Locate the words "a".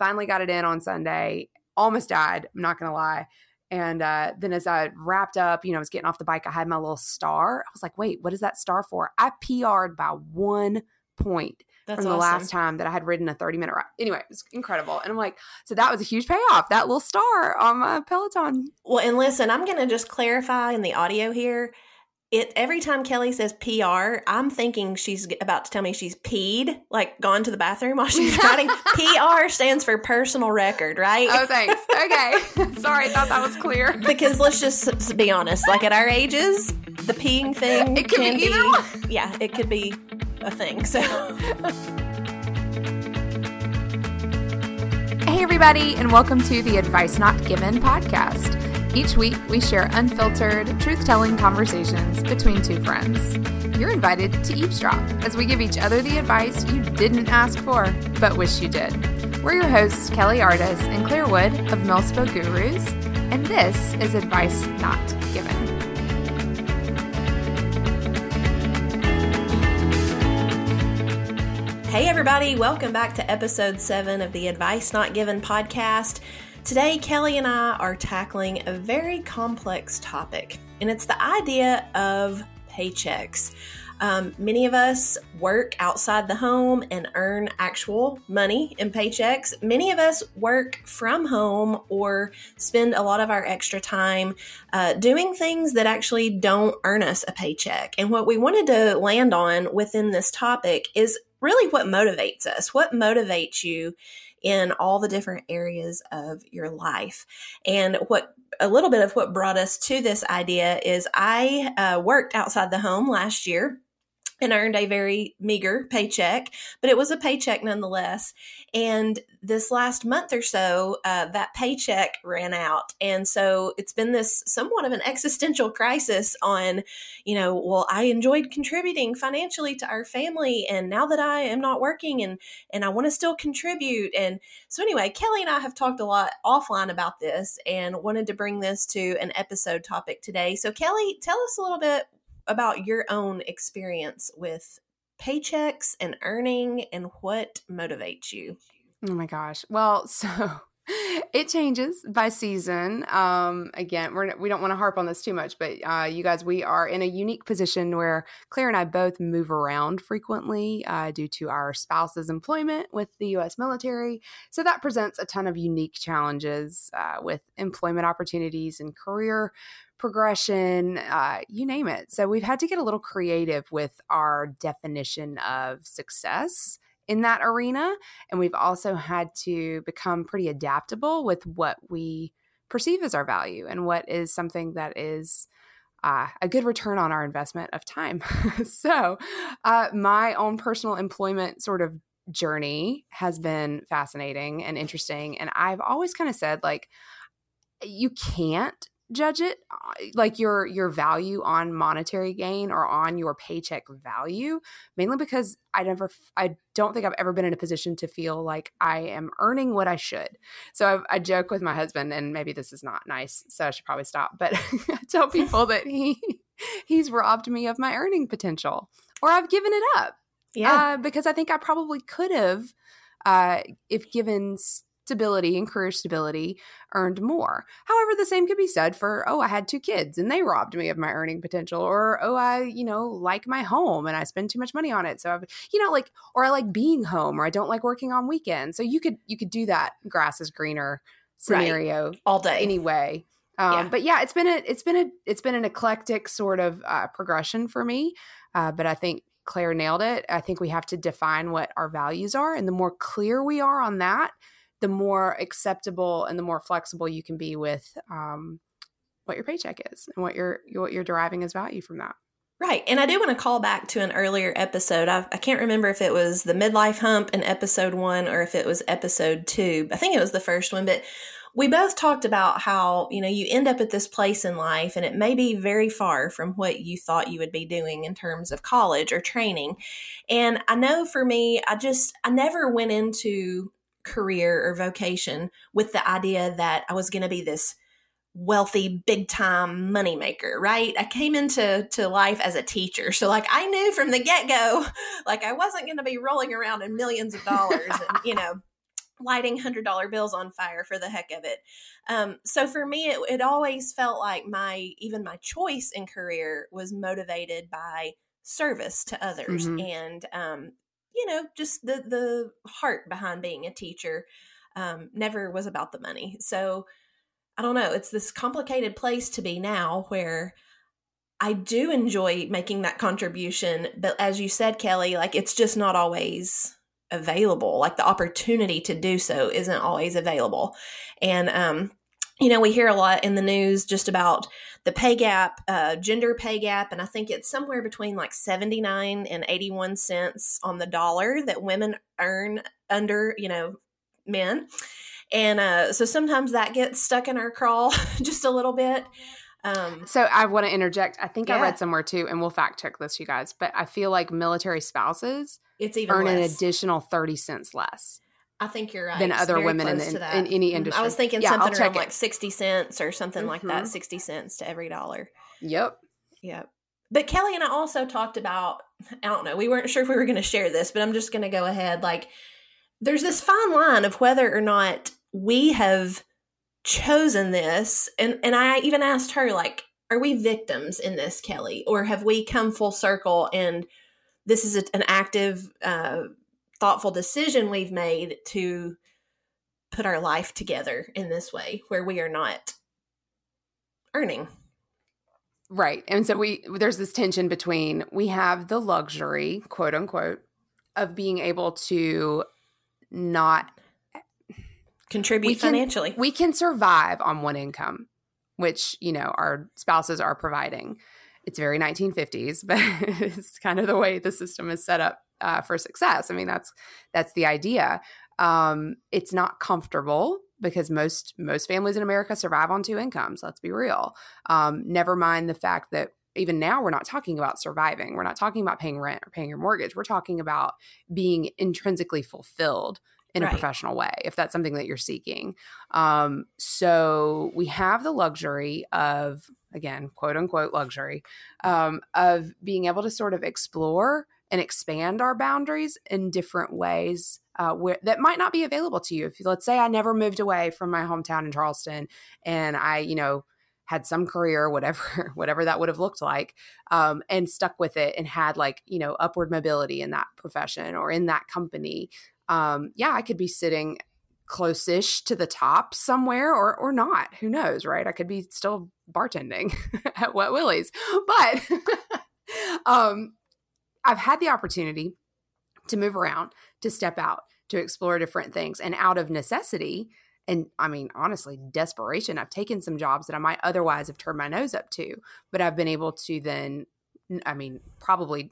13.28-13.34, 16.00-16.04, 40.42-40.52, 78.68-78.74, 92.94-93.02, 97.26-97.32, 108.58-108.68, 114.76-114.86, 117.10-117.16, 136.00-136.04, 141.58-141.62, 157.02-157.06, 165.18-165.26, 172.78-172.82, 186.40-186.48, 207.52-207.56, 244.46-244.62, 244.96-245.10, 292.54-292.62, 313.66-313.74, 332.88-332.94, 348.44-348.50, 384.76-384.82, 433.48-433.50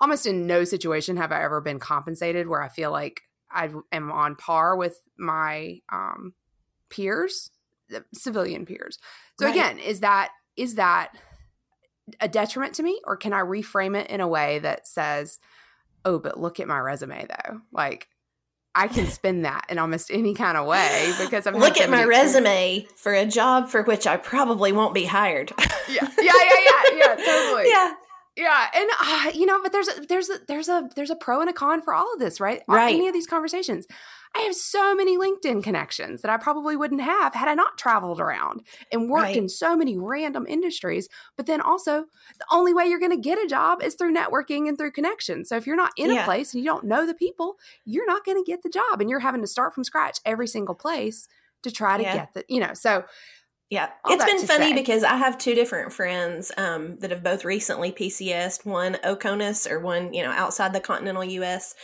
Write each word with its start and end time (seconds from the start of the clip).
almost 0.00 0.26
in 0.26 0.46
no 0.46 0.64
situation 0.64 1.16
have 1.16 1.32
I 1.32 1.42
ever 1.42 1.60
been 1.60 1.78
compensated 1.78 2.48
where 2.48 2.62
I 2.62 2.68
feel 2.68 2.90
like 2.90 3.22
I 3.50 3.70
am 3.92 4.10
on 4.10 4.36
par 4.36 4.76
with 4.76 5.00
my 5.16 5.80
um, 5.92 6.34
peers, 6.88 7.50
civilian 8.12 8.66
peers. 8.66 8.98
So 9.38 9.46
right. 9.46 9.54
again, 9.54 9.78
is 9.78 10.00
that 10.00 10.30
is 10.56 10.76
that 10.76 11.12
a 12.20 12.28
detriment 12.28 12.74
to 12.74 12.82
me 12.82 13.00
or 13.04 13.16
can 13.16 13.32
I 13.32 13.40
reframe 13.40 13.96
it 13.98 14.10
in 14.10 14.20
a 14.20 14.28
way 14.28 14.58
that 14.60 14.86
says, 14.86 15.38
"Oh, 16.04 16.18
but 16.18 16.38
look 16.38 16.60
at 16.60 16.68
my 16.68 16.78
resume 16.78 17.26
though." 17.26 17.60
Like 17.72 18.08
I 18.74 18.88
can 18.88 19.06
spin 19.10 19.42
that 19.42 19.66
in 19.68 19.78
almost 19.78 20.10
any 20.10 20.34
kind 20.34 20.56
of 20.56 20.66
way 20.66 21.12
because 21.20 21.46
I'm 21.46 21.56
look 21.56 21.78
at 21.78 21.90
my 21.90 22.04
resume 22.04 22.86
for 22.96 23.12
a 23.14 23.26
job 23.26 23.68
for 23.68 23.82
which 23.82 24.06
I 24.06 24.16
probably 24.16 24.72
won't 24.72 24.94
be 24.94 25.04
hired. 25.04 25.52
yeah, 25.88 26.08
yeah, 26.18 26.32
yeah, 26.32 26.32
yeah, 26.64 26.96
yeah, 26.96 27.14
totally. 27.24 27.68
Yeah, 27.68 27.94
yeah, 28.36 28.66
and 28.74 28.90
uh, 29.00 29.30
you 29.34 29.46
know, 29.46 29.62
but 29.62 29.72
there's 29.72 29.88
a, 29.88 30.00
there's 30.08 30.28
a, 30.28 30.40
there's 30.48 30.68
a 30.68 30.88
there's 30.96 31.10
a 31.10 31.16
pro 31.16 31.40
and 31.40 31.48
a 31.48 31.52
con 31.52 31.82
for 31.82 31.94
all 31.94 32.12
of 32.12 32.18
this, 32.18 32.40
right? 32.40 32.62
Right. 32.66 32.94
Any 32.94 33.08
of 33.08 33.14
these 33.14 33.26
conversations. 33.26 33.86
I 34.36 34.40
have 34.40 34.54
so 34.54 34.94
many 34.94 35.16
LinkedIn 35.16 35.62
connections 35.62 36.22
that 36.22 36.30
I 36.30 36.36
probably 36.36 36.74
wouldn't 36.76 37.00
have 37.02 37.34
had 37.34 37.46
I 37.46 37.54
not 37.54 37.78
traveled 37.78 38.20
around 38.20 38.62
and 38.90 39.08
worked 39.08 39.24
right. 39.24 39.36
in 39.36 39.48
so 39.48 39.76
many 39.76 39.96
random 39.96 40.44
industries. 40.48 41.08
But 41.36 41.46
then 41.46 41.60
also, 41.60 42.06
the 42.38 42.46
only 42.50 42.74
way 42.74 42.86
you're 42.86 42.98
going 42.98 43.12
to 43.12 43.16
get 43.16 43.38
a 43.38 43.46
job 43.46 43.82
is 43.82 43.94
through 43.94 44.14
networking 44.14 44.68
and 44.68 44.76
through 44.76 44.90
connections. 44.90 45.48
So 45.48 45.56
if 45.56 45.66
you're 45.66 45.76
not 45.76 45.92
in 45.96 46.10
yeah. 46.10 46.22
a 46.22 46.24
place 46.24 46.52
and 46.52 46.62
you 46.62 46.68
don't 46.68 46.84
know 46.84 47.06
the 47.06 47.14
people, 47.14 47.56
you're 47.84 48.06
not 48.06 48.24
going 48.24 48.42
to 48.42 48.50
get 48.50 48.62
the 48.62 48.68
job 48.68 49.00
and 49.00 49.08
you're 49.08 49.20
having 49.20 49.40
to 49.40 49.46
start 49.46 49.72
from 49.72 49.84
scratch 49.84 50.18
every 50.24 50.48
single 50.48 50.74
place 50.74 51.28
to 51.62 51.70
try 51.70 51.96
to 51.96 52.02
yeah. 52.02 52.16
get 52.16 52.34
the, 52.34 52.44
you 52.48 52.60
know, 52.60 52.74
so 52.74 53.04
yeah, 53.70 53.90
it's 54.06 54.24
been 54.24 54.46
funny 54.46 54.70
say. 54.70 54.74
because 54.74 55.02
I 55.02 55.16
have 55.16 55.38
two 55.38 55.54
different 55.54 55.92
friends 55.92 56.52
um, 56.56 56.96
that 56.98 57.10
have 57.10 57.24
both 57.24 57.44
recently 57.44 57.90
PCSed. 57.90 58.66
One 58.66 58.98
OCONUS 59.02 59.68
or 59.68 59.80
one, 59.80 60.12
you 60.12 60.22
know, 60.22 60.30
outside 60.30 60.72
the 60.72 60.80
continental 60.80 61.24
U.S., 61.24 61.74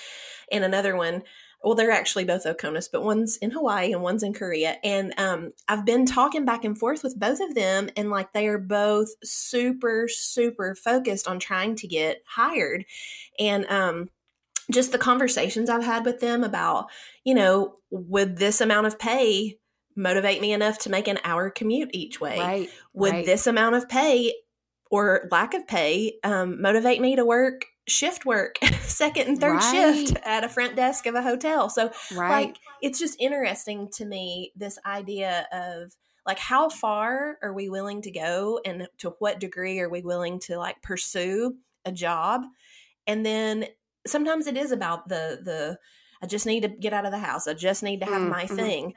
and 0.52 0.64
another 0.64 0.97
one 0.97 1.23
well, 1.62 1.74
they're 1.74 1.90
actually 1.90 2.24
both 2.24 2.44
Oconus, 2.44 2.88
but 2.90 3.04
one's 3.04 3.36
in 3.36 3.50
Hawaii 3.50 3.92
and 3.92 4.02
one's 4.02 4.22
in 4.22 4.32
Korea. 4.32 4.76
And 4.82 5.12
um, 5.18 5.52
I've 5.68 5.84
been 5.84 6.06
talking 6.06 6.46
back 6.46 6.64
and 6.64 6.78
forth 6.78 7.02
with 7.02 7.20
both 7.20 7.40
of 7.40 7.54
them, 7.54 7.90
and 7.96 8.10
like 8.10 8.32
they 8.32 8.46
are 8.46 8.58
both 8.58 9.08
super, 9.22 10.08
super 10.08 10.74
focused 10.74 11.28
on 11.28 11.38
trying 11.38 11.76
to 11.76 11.86
get 11.86 12.22
hired. 12.26 12.86
And 13.38 13.66
um, 13.66 14.08
just 14.70 14.92
the 14.92 14.98
conversations 14.98 15.68
I've 15.68 15.84
had 15.84 16.06
with 16.06 16.20
them 16.20 16.44
about, 16.44 16.86
you 17.24 17.34
know, 17.34 17.76
would 17.90 18.38
this 18.38 18.62
amount 18.62 18.86
of 18.86 18.98
pay 18.98 19.58
motivate 19.96 20.40
me 20.40 20.52
enough 20.52 20.78
to 20.78 20.90
make 20.90 21.08
an 21.08 21.18
hour 21.24 21.50
commute 21.50 21.90
each 21.92 22.20
way? 22.20 22.38
Right. 22.38 22.70
Would 22.94 23.12
right. 23.12 23.26
this 23.26 23.46
amount 23.46 23.74
of 23.74 23.86
pay 23.86 24.32
or 24.90 25.28
lack 25.30 25.52
of 25.52 25.66
pay 25.66 26.14
um, 26.24 26.62
motivate 26.62 27.00
me 27.00 27.16
to 27.16 27.24
work 27.24 27.66
shift 27.88 28.25
work, 28.25 28.56
second 28.82 29.28
and 29.28 29.40
third 29.40 29.56
right. 29.56 29.94
shift 30.06 30.18
at 30.25 30.44
a 30.44 30.49
front 30.49 30.76
desk 30.76 31.06
of 31.06 31.14
a 31.14 31.22
hotel. 31.22 31.68
So, 31.68 31.90
right. 32.14 32.46
like, 32.46 32.56
it's 32.82 32.99
just 32.99 33.20
interesting 33.20 33.88
to 33.94 34.04
me 34.04 34.52
this 34.56 34.78
idea 34.87 35.46
of 35.52 35.94
like 36.26 36.38
how 36.38 36.68
far 36.68 37.38
are 37.42 37.52
we 37.52 37.68
willing 37.70 38.02
to 38.02 38.10
go 38.10 38.60
and 38.64 38.87
to 38.99 39.14
what 39.18 39.40
degree 39.40 39.80
are 39.80 39.88
we 39.88 40.02
willing 40.02 40.38
to 40.38 40.58
like 40.58 40.80
pursue 40.82 41.56
a 41.87 41.90
job 41.90 42.42
and 43.06 43.25
then 43.25 43.64
sometimes 44.06 44.46
it 44.46 44.56
is 44.56 44.72
about 44.72 45.08
the 45.08 45.40
the 45.42 45.78
I 46.22 46.26
just 46.26 46.46
need 46.46 46.62
to 46.62 46.68
get 46.68 46.92
out 46.92 47.06
of 47.06 47.12
the 47.12 47.18
house. 47.18 47.49
I 47.49 47.54
just 47.54 47.82
need 47.82 48.00
to 48.00 48.06
have 48.06 48.20
Mm, 48.20 48.28
my 48.28 48.44
mhm. 48.44 48.56
thing. 48.56 48.94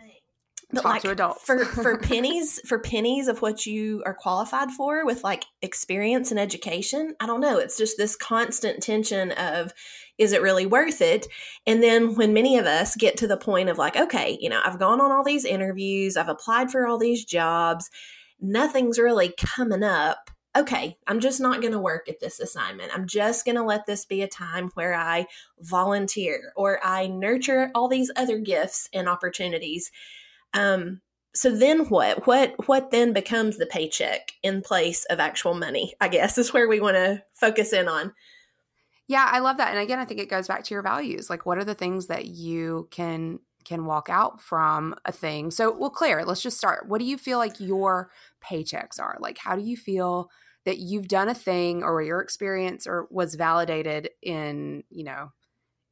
But 0.73 0.81
Talk 0.81 0.91
like 0.91 1.01
to 1.03 1.11
adults. 1.11 1.43
for 1.43 1.65
for 1.65 1.97
pennies 1.99 2.59
for 2.65 2.79
pennies 2.79 3.27
of 3.27 3.41
what 3.41 3.65
you 3.65 4.01
are 4.05 4.13
qualified 4.13 4.71
for 4.71 5.05
with 5.05 5.23
like 5.23 5.45
experience 5.61 6.31
and 6.31 6.39
education, 6.39 7.15
I 7.19 7.27
don't 7.27 7.41
know. 7.41 7.59
It's 7.59 7.77
just 7.77 7.97
this 7.97 8.15
constant 8.15 8.81
tension 8.81 9.31
of 9.33 9.71
is 10.17 10.31
it 10.31 10.41
really 10.41 10.65
worth 10.65 11.01
it? 11.01 11.27
And 11.65 11.81
then 11.81 12.15
when 12.15 12.33
many 12.33 12.57
of 12.57 12.65
us 12.65 12.95
get 12.95 13.17
to 13.17 13.27
the 13.27 13.37
point 13.37 13.69
of 13.69 13.77
like, 13.77 13.95
okay, 13.95 14.37
you 14.39 14.49
know, 14.49 14.61
I've 14.63 14.79
gone 14.79 15.01
on 15.01 15.11
all 15.11 15.23
these 15.23 15.45
interviews, 15.45 16.17
I've 16.17 16.29
applied 16.29 16.71
for 16.71 16.87
all 16.87 16.97
these 16.97 17.25
jobs, 17.25 17.89
nothing's 18.39 18.99
really 18.99 19.33
coming 19.37 19.83
up. 19.83 20.29
Okay, 20.55 20.97
I'm 21.07 21.19
just 21.19 21.39
not 21.39 21.61
going 21.61 21.73
to 21.73 21.79
work 21.79 22.07
at 22.07 22.19
this 22.19 22.39
assignment. 22.39 22.91
I'm 22.93 23.07
just 23.07 23.43
going 23.43 23.55
to 23.55 23.63
let 23.63 23.87
this 23.87 24.05
be 24.05 24.21
a 24.21 24.27
time 24.27 24.69
where 24.75 24.93
I 24.93 25.25
volunteer 25.59 26.53
or 26.55 26.79
I 26.83 27.07
nurture 27.07 27.71
all 27.73 27.87
these 27.87 28.11
other 28.15 28.37
gifts 28.37 28.87
and 28.93 29.09
opportunities. 29.09 29.91
Um, 30.53 31.01
so 31.35 31.55
then 31.55 31.85
what? 31.85 32.27
What 32.27 32.67
what 32.67 32.91
then 32.91 33.11
becomes 33.11 33.57
the 33.57 33.65
paycheck 33.65 34.33
in 34.43 34.61
place 34.61 35.05
of 35.05 35.19
actual 35.19 35.55
money? 35.55 35.95
I 35.99 36.07
guess 36.07 36.37
is 36.37 36.53
where 36.53 36.67
we 36.67 36.79
want 36.79 36.95
to 36.95 37.23
focus 37.33 37.73
in 37.73 37.87
on. 37.87 38.13
Yeah, 39.07 39.27
I 39.29 39.39
love 39.39 39.57
that. 39.57 39.71
And 39.71 39.79
again, 39.79 39.99
I 39.99 40.05
think 40.05 40.19
it 40.19 40.29
goes 40.29 40.47
back 40.47 40.63
to 40.63 40.73
your 40.73 40.83
values. 40.83 41.29
Like 41.29 41.45
what 41.45 41.57
are 41.57 41.65
the 41.65 41.73
things 41.73 42.07
that 42.07 42.25
you 42.25 42.87
can 42.91 43.39
can 43.65 43.85
walk 43.85 44.09
out 44.09 44.41
from 44.41 44.95
a 45.05 45.11
thing? 45.11 45.49
So, 45.49 45.75
well, 45.75 45.89
Claire, 45.89 46.23
let's 46.25 46.41
just 46.41 46.57
start. 46.57 46.87
What 46.87 46.99
do 46.99 47.05
you 47.05 47.17
feel 47.17 47.39
like 47.39 47.59
your 47.59 48.11
paychecks 48.43 48.99
are? 48.99 49.17
Like 49.19 49.39
how 49.39 49.55
do 49.55 49.63
you 49.63 49.75
feel 49.75 50.29
that 50.65 50.77
you've 50.77 51.07
done 51.07 51.29
a 51.29 51.35
thing 51.35 51.83
or 51.83 52.01
your 52.01 52.21
experience 52.21 52.87
or 52.87 53.07
was 53.09 53.35
validated 53.35 54.09
in, 54.21 54.83
you 54.89 55.03
know, 55.03 55.31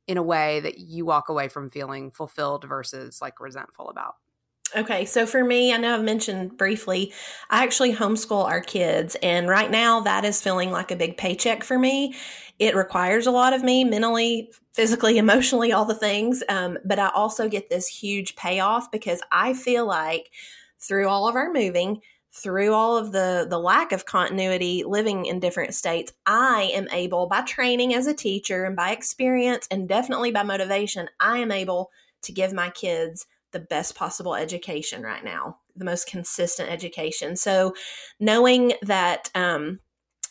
in 0.08 0.18
a 0.18 0.24
way 0.24 0.60
that 0.62 0.78
you 0.78 1.06
walk 1.06 1.30
away 1.30 1.48
from 1.48 1.70
feeling 1.70 2.12
fulfilled 2.12 2.66
versus 2.68 3.22
like 3.22 3.40
resentful 3.40 3.90
about? 3.90 4.16
Okay, 4.76 5.04
so 5.06 5.26
for 5.26 5.44
me, 5.44 5.74
I 5.74 5.78
know 5.78 5.96
I've 5.96 6.04
mentioned 6.04 6.58
briefly, 6.58 7.12
I 7.50 7.64
actually 7.64 7.94
homeschool 7.94 8.46
our 8.46 8.62
kids, 8.62 9.18
and 9.22 9.50
right 9.50 9.70
now 9.70 10.00
that 10.02 10.24
is 10.24 10.42
feeling 10.42 10.72
like 10.72 10.92
a 10.92 10.96
big 10.96 11.18
paycheck 11.18 11.64
for 11.64 11.78
me. 11.78 12.16
It 12.58 12.76
requires 12.76 13.28
a 13.28 13.32
lot 13.32 13.54
of 13.54 13.64
me 13.64 13.84
mentally, 13.84 14.52
physically, 14.74 15.18
emotionally, 15.18 15.74
all 15.74 15.84
the 15.84 15.96
things. 15.96 16.42
Um, 16.48 16.78
but 16.86 17.00
I 17.00 17.10
also 17.10 17.50
get 17.50 17.70
this 17.70 17.88
huge 17.88 18.36
payoff 18.38 18.92
because 18.92 19.22
I 19.32 19.54
feel 19.54 19.86
like 19.86 20.30
through 20.80 21.10
all 21.10 21.28
of 21.28 21.36
our 21.36 21.52
moving, 21.52 22.02
through 22.34 22.74
all 22.74 22.96
of 22.96 23.12
the 23.12 23.46
the 23.50 23.60
lack 23.60 23.92
of 23.92 24.06
continuity 24.06 24.86
living 24.88 25.26
in 25.26 25.38
different 25.42 25.74
states 25.74 26.14
i 26.26 26.72
am 26.74 26.88
able 26.94 27.28
by 27.28 27.42
training 27.42 27.94
as 27.94 28.08
a 28.08 28.14
teacher 28.14 28.64
and 28.64 28.74
by 28.74 28.92
experience 28.92 29.68
and 29.70 29.90
definitely 29.90 30.32
by 30.32 30.42
motivation 30.42 31.10
i 31.20 31.40
am 31.40 31.52
able 31.52 31.92
to 32.22 32.32
give 32.32 32.54
my 32.54 32.70
kids 32.70 33.28
the 33.52 33.60
best 33.60 33.96
possible 33.96 34.36
education 34.36 35.02
right 35.02 35.24
now, 35.24 35.58
the 35.76 35.86
most 35.86 36.08
consistent 36.08 36.70
education. 36.70 37.36
So, 37.36 37.74
knowing 38.20 38.74
that 38.82 39.30
um, 39.36 39.80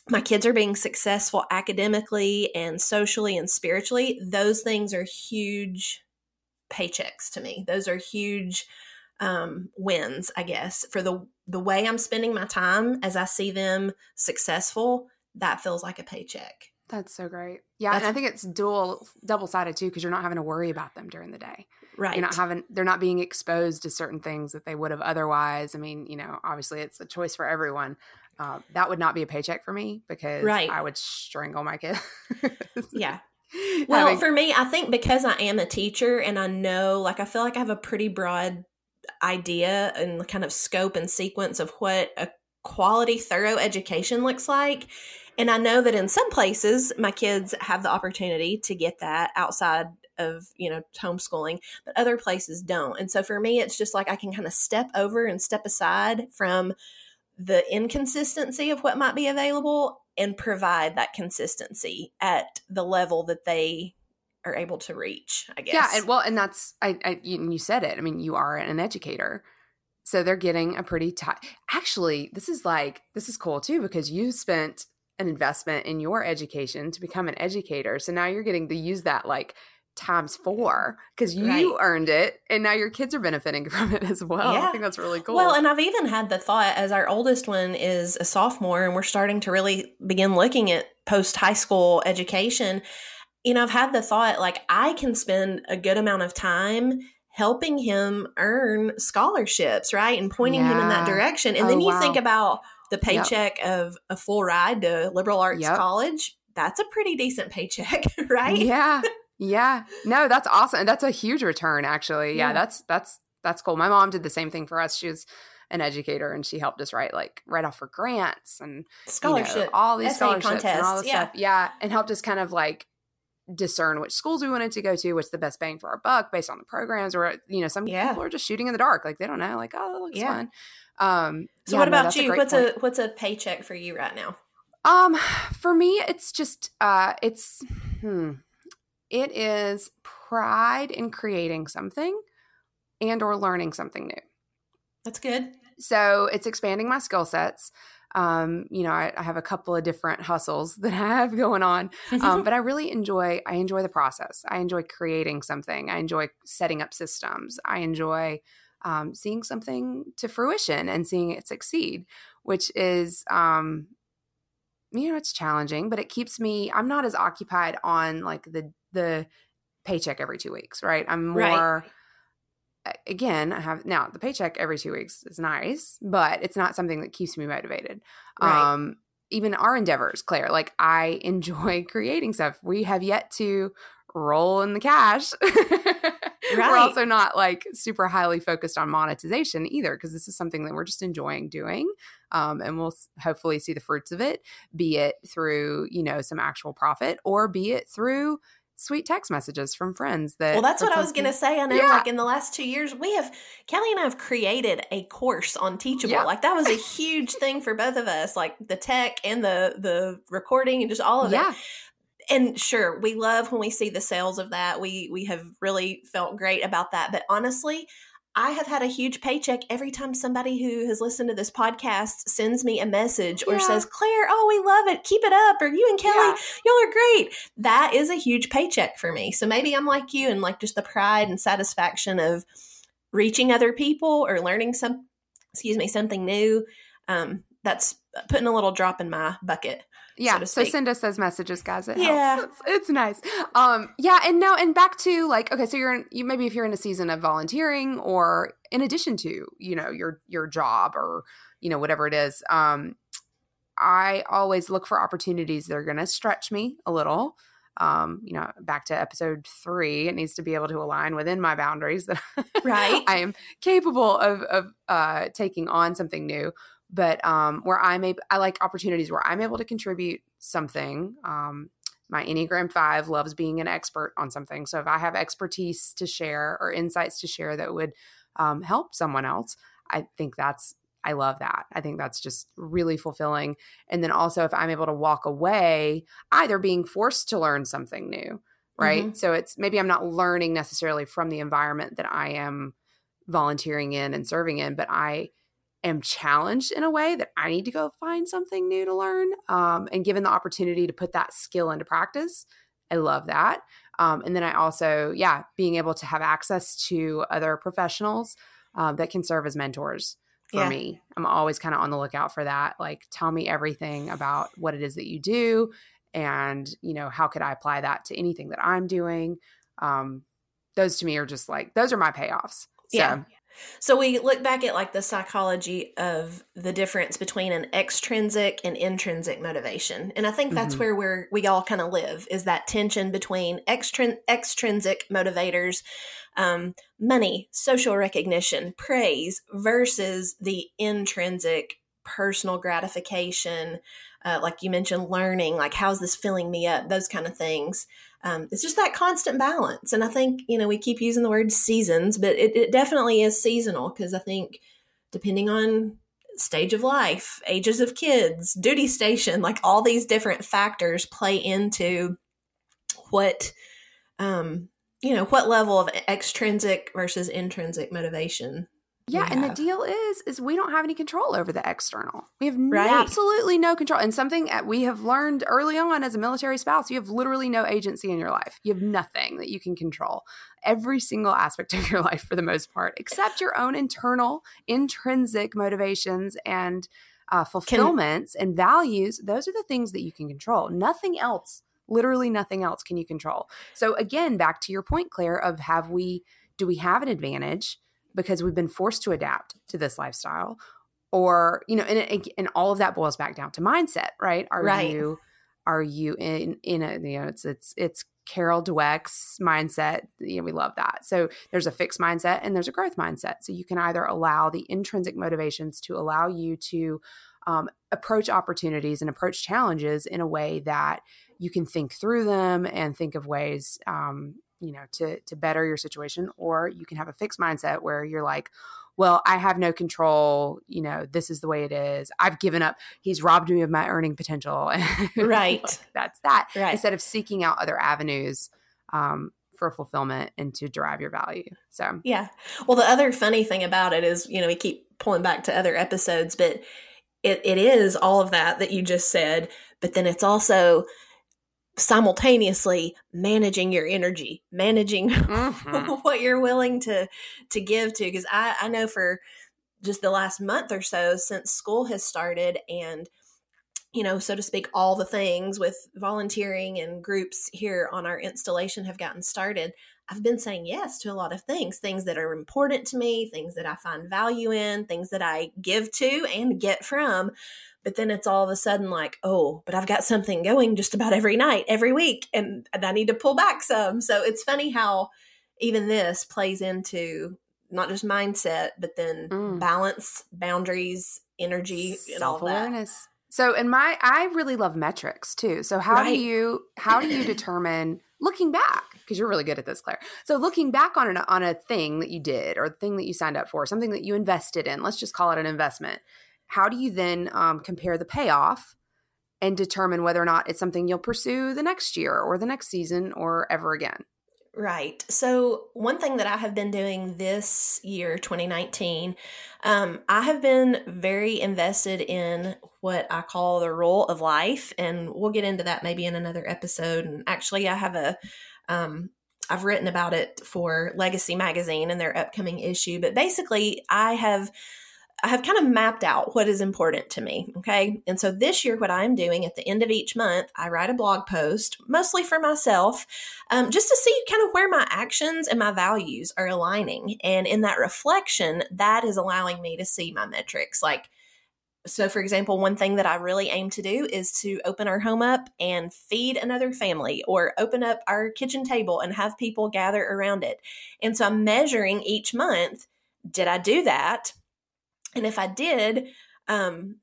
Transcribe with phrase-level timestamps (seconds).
[0.08, 6.02] my kids are being successful academically and socially and spiritually, those things are huge
[6.70, 7.64] paychecks to me.
[7.66, 8.66] Those are huge
[9.20, 13.50] um, wins, I guess, for the the way I'm spending my time as I see
[13.50, 15.08] them successful.
[15.34, 16.69] That feels like a paycheck.
[16.90, 17.60] That's so great.
[17.78, 20.42] Yeah, That's- and I think it's dual double sided too because you're not having to
[20.42, 21.66] worry about them during the day.
[21.96, 22.14] Right.
[22.16, 25.74] You're not having they're not being exposed to certain things that they would have otherwise.
[25.74, 27.96] I mean, you know, obviously it's a choice for everyone.
[28.38, 30.70] Uh, that would not be a paycheck for me because Right.
[30.70, 31.98] I would strangle my kid.
[32.92, 33.18] yeah.
[33.88, 37.24] Well, for me, I think because I am a teacher and I know, like, I
[37.24, 38.62] feel like I have a pretty broad
[39.24, 42.28] idea and kind of scope and sequence of what a
[42.62, 44.86] quality, thorough education looks like.
[45.40, 49.30] And I know that in some places, my kids have the opportunity to get that
[49.36, 49.86] outside
[50.18, 53.00] of, you know, homeschooling, but other places don't.
[53.00, 55.64] And so for me, it's just like I can kind of step over and step
[55.64, 56.74] aside from
[57.38, 63.46] the inconsistency of what might be available and provide that consistency at the level that
[63.46, 63.94] they
[64.44, 65.72] are able to reach, I guess.
[65.72, 67.96] yeah, and well, and that's I, I you, you said it.
[67.96, 69.42] I mean, you are an educator,
[70.04, 71.38] so they're getting a pretty tight.
[71.72, 74.84] Actually, this is like this is cool too because you spent
[75.20, 77.98] an investment in your education to become an educator.
[77.98, 79.54] So now you're getting to use that like
[79.96, 81.66] times four because you Right.
[81.80, 84.56] earned it, and now your kids are benefiting from it as well.
[84.56, 85.34] I think that's really cool.
[85.36, 88.94] Well, and I've even had the thought as our oldest one is a sophomore and
[88.94, 92.82] we're starting to really begin looking at post high school education.
[93.44, 97.00] You know, I've had the thought like I can spend a good amount of time
[97.32, 100.18] helping him earn scholarships, right?
[100.20, 101.56] And pointing him in that direction.
[101.56, 102.00] And Oh, then you wow.
[102.00, 103.02] think about the Yep.
[103.02, 105.76] paycheck of a full ride to liberal arts Yep.
[105.76, 106.36] college.
[106.54, 108.58] That's a pretty decent paycheck, right?
[108.58, 109.02] Yeah.
[109.42, 109.84] Yeah.
[110.04, 110.84] No, that's awesome.
[110.84, 112.36] That's a huge return actually.
[112.36, 112.52] Yeah, Yeah.
[112.52, 113.74] that's that's that's cool.
[113.78, 114.94] My mom did the same thing for us.
[114.94, 115.24] She was
[115.70, 118.84] an educator and she helped us write like write off for grants and
[119.56, 121.22] you know, all these scholarships and all this yeah.
[121.22, 121.30] stuff.
[121.36, 121.70] Yeah.
[121.80, 122.86] And helped us kind of like
[123.54, 126.32] discern which schools we wanted to go to, what's the best bang for our buck
[126.32, 128.08] based on the programs or you know, some Yeah.
[128.08, 129.04] people are just shooting in the dark.
[129.04, 130.34] Like they don't know, like, oh that looks Yeah.
[130.34, 130.50] fun.
[130.98, 132.26] Um So yeah, what about that's you?
[132.28, 132.76] great what's point.
[132.76, 134.36] a what's a paycheck for you right now?
[134.84, 135.14] Um,
[135.52, 137.62] for me, it's just uh it's
[138.00, 138.32] hmm,
[139.10, 142.18] it is pride in creating something
[143.00, 144.22] and or learning something new.
[145.04, 145.52] That's good.
[145.78, 147.72] So it's expanding my skill sets.
[148.14, 151.62] Um, you know, I, I have a couple of different hustles that I have going
[151.62, 151.90] on.
[152.22, 154.44] Um, but I really enjoy I enjoy the process.
[154.48, 155.90] I enjoy creating something.
[155.90, 157.58] I enjoy setting up systems.
[157.64, 158.40] I enjoy
[158.82, 162.06] um, seeing something to fruition and seeing it succeed,
[162.42, 163.88] which is um,
[164.92, 166.70] you know it's challenging, but it keeps me.
[166.72, 169.26] I'm not as occupied on like the the
[169.84, 171.04] paycheck every two weeks, right?
[171.08, 171.38] I'm more.
[171.84, 171.90] Right.
[173.06, 177.02] Again, I have now the paycheck every two weeks is nice, but it's not something
[177.02, 178.00] that keeps me motivated.
[178.40, 178.72] Right.
[178.72, 178.96] Um,
[179.30, 182.58] even our endeavors, Claire, like I enjoy creating stuff.
[182.62, 183.72] We have yet to
[184.14, 185.32] roll in the cash.
[186.56, 190.74] We're also not like super highly focused on monetization either, because this is something that
[190.74, 191.88] we're just enjoying doing.
[192.32, 194.40] Um, and we'll hopefully see the fruits of it,
[194.74, 198.38] be it through, you know, some actual profit or be it through
[198.80, 201.60] sweet text messages from friends that well that's what i was going to say.
[201.60, 201.88] I know Yeah.
[201.88, 203.30] like in the last two years we have
[203.66, 206.12] kelly and i have created a course on teachable.
[206.12, 206.24] Yeah.
[206.24, 209.74] like that was a huge thing for both of us like the tech and the
[209.78, 211.56] the recording and just all of it.
[212.30, 214.80] And sure we love when we see the sales of that.
[214.80, 217.10] We we have really felt great about that.
[217.12, 217.88] But honestly
[218.36, 222.28] i have had a huge paycheck every time somebody who has listened to this podcast
[222.28, 225.04] sends me a message or says claire oh we love it.
[225.04, 225.56] Keep it up.
[225.60, 226.36] Or you and kelly Yeah.
[226.64, 227.34] y'all are great.
[227.56, 229.32] That is a huge paycheck for me.
[229.32, 232.44] So maybe i'm like you and like just the pride and satisfaction of
[233.12, 235.06] reaching other people or learning some
[235.52, 236.64] excuse me something new.
[237.08, 237.96] Um that's
[238.28, 239.82] putting a little drop in my bucket
[240.18, 241.88] yeah to so, send us those messages guys.
[241.88, 242.36] It Yeah.
[242.36, 243.20] helps it's, it's nice.
[243.54, 246.54] Um yeah and now and back to like okay so you're in you maybe if
[246.54, 250.92] you're in a season of volunteering or in addition to you know your your job
[250.94, 251.24] or
[251.60, 252.94] you know whatever it is um
[253.78, 257.36] i always look for opportunities that are going to stretch me a little.
[257.76, 261.40] Um you know back to episode three it needs to be able to align within
[261.40, 262.20] my boundaries that
[262.64, 263.02] Right.
[263.06, 266.52] i am capable of of uh taking on something new
[266.92, 271.70] but um where i'm able i like opportunities where i'm able to contribute something um
[272.08, 276.06] my enneagram 5 loves being an expert on something so if i have expertise to
[276.06, 277.92] share or insights to share that would
[278.36, 279.56] um, help someone else
[279.90, 281.64] i think that's i love that.
[281.72, 283.56] I think that's just really fulfilling
[283.88, 288.10] and then also if i'm able to walk away either being forced to learn something
[288.10, 288.40] new
[288.80, 289.16] right?
[289.16, 292.74] So it's maybe i'm not learning necessarily from the environment that i am
[293.28, 295.28] volunteering in and serving in but i
[295.82, 299.28] am challenged in a way that i need to go find something new to learn
[299.48, 302.46] um, and given the opportunity to put that skill into practice
[302.90, 303.60] i love that
[303.98, 308.36] um, and then i also yeah being able to have access to other professionals
[308.74, 310.68] um, that can serve as mentors for Yeah.
[310.68, 314.50] me i'm always kind of on the lookout for that like tell me everything about
[314.56, 315.72] what it is that you do
[316.12, 319.36] and you know how could i apply that to anything that i'm doing
[319.80, 320.22] um,
[320.76, 323.22] those to me are just like those are my payoffs so, Yeah.
[323.78, 328.76] So we look back at like the psychology of the difference between an extrinsic and
[328.76, 330.12] intrinsic motivation.
[330.16, 330.78] And I think that's Mhm.
[330.78, 335.82] where we're we all kind of live is that tension between extrin- extrinsic motivators,
[336.36, 343.80] um, money, social recognition, praise versus the intrinsic personal gratification,
[344.24, 347.86] uh, like you mentioned, learning, like how's this filling me up, those kind of things
[348.22, 349.92] um, it's just that constant balance.
[349.92, 353.22] And I think, you know, we keep using the word seasons, but it, it definitely
[353.22, 354.60] is seasonal because I think
[355.10, 355.96] depending on
[356.36, 362.16] stage of life, ages of kids, duty station, like all these different factors play into
[363.10, 363.52] what,
[364.18, 364.68] um,
[365.02, 368.68] you know, what level of extrinsic versus intrinsic motivation.
[369.12, 372.24] Yeah, and the deal is, is we don't have any control over the external.
[372.40, 372.90] We have Right.
[372.90, 374.00] absolutely no control.
[374.00, 377.48] And something that we have learned early on as a military spouse, you have literally
[377.48, 378.60] no agency in your life.
[378.62, 380.22] You have nothing that you can control.
[380.64, 385.56] Every single aspect of your life, for the most part, except your own internal, intrinsic
[385.56, 386.88] motivations and
[387.32, 389.20] uh, fulfillments and values.
[389.24, 390.68] Those are the things that you can control.
[390.68, 391.62] Nothing else.
[391.88, 393.48] Literally nothing else can you control.
[393.74, 396.22] So again, back to your point, Claire, of have we
[396.56, 397.78] do we have an advantage?
[398.14, 400.58] Because we've been forced to adapt to this lifestyle
[401.12, 404.46] or you know and, and all of that boils back down to mindset right?
[404.50, 404.90] Are Right.
[404.90, 405.18] you
[405.66, 410.44] are you in in a you know it's it's it's carol dweck's mindset you know
[410.44, 411.04] we love that.
[411.04, 413.36] So there's a fixed mindset and there's a growth mindset.
[413.42, 417.00] So you can either allow the intrinsic motivations to allow you to
[417.46, 421.00] um, approach opportunities and approach challenges in a way that
[421.38, 425.64] you can think through them and think of ways um, you know to to better
[425.64, 428.50] your situation or you can have a fixed mindset where you're like
[428.96, 432.60] well i have no control you know this is the way it is i've given
[432.62, 434.70] up he's robbed me of my earning potential
[435.16, 435.78] Right.
[435.94, 436.72] that's that Right.
[436.72, 438.50] instead of seeking out other avenues
[438.92, 442.28] um, for fulfillment and to derive your value so Yeah.
[442.66, 445.56] Well, the other funny thing about it is, you know, we keep pulling back to
[445.56, 446.62] other episodes, but
[447.22, 449.48] it, it is all of that that you just said,
[449.80, 450.84] but then it's also
[451.80, 456.00] simultaneously managing your energy, managing Mhm.
[456.04, 457.08] what you're willing to
[457.50, 458.04] to give to.
[458.04, 459.20] Because I, I know for
[459.82, 463.08] just the last month or so since school has started and
[463.92, 468.20] you know, so to speak, all the things with volunteering and groups here on our
[468.20, 469.72] installation have gotten started.
[470.08, 473.28] I've been saying yes to a lot of things, things that are important to me,
[473.28, 477.30] things that I find value in, things that I give to and get from.
[477.84, 480.94] But then it's all of a sudden like, oh, but I've got something going just
[480.94, 484.00] about every night, every week, and, and I need to pull back some.
[484.00, 485.10] So it's funny how
[485.60, 487.38] even this plays into
[487.70, 489.60] not just mindset, but then Mm.
[489.60, 492.66] balance, boundaries, energy, and all that.
[493.30, 495.62] So in my i really love metrics too.
[495.62, 496.14] So how Right.
[496.14, 498.84] do you how do you determine looking back?
[498.92, 499.98] Because you're really good at this claire.
[500.24, 503.06] So looking back on an, on a thing that you did or the thing that
[503.06, 506.00] you signed up for something that you invested in let's just call it an investment
[506.46, 508.74] how do you then um, compare the payoff
[509.40, 512.68] and determine whether or not it's something you'll pursue the next year or the next
[512.68, 514.04] season or ever again
[514.56, 515.04] Right.
[515.08, 519.14] So, one thing that I have been doing this year, 2019,
[519.62, 524.72] um, I have been very invested in what I call the role of life.
[524.76, 527.04] And we'll get into that maybe in another episode.
[527.04, 528.18] And actually, I have a,
[528.68, 529.10] um,
[529.48, 533.00] I've written about it for Legacy Magazine in their upcoming issue.
[533.00, 534.50] But basically, I have
[535.22, 537.52] I have kind of mapped out what is important to me.
[537.58, 538.02] Okay.
[538.06, 540.90] And so this year, what I'm doing at the end of each month, I write
[540.90, 543.06] a blog post, mostly for myself,
[543.50, 547.16] um, just to see kind of where my actions and my values are aligning.
[547.22, 550.82] And in that reflection, that is allowing me to see my metrics.
[550.82, 551.08] Like,
[551.86, 555.00] so for example, one thing that I really aim to do is to open our
[555.00, 559.68] home up and feed another family or open up our kitchen table and have people
[559.70, 560.60] gather around it.
[561.02, 562.86] And so I'm measuring each month
[563.28, 564.32] did I do that?
[565.14, 566.08] And if I did,
[566.48, 566.96] um,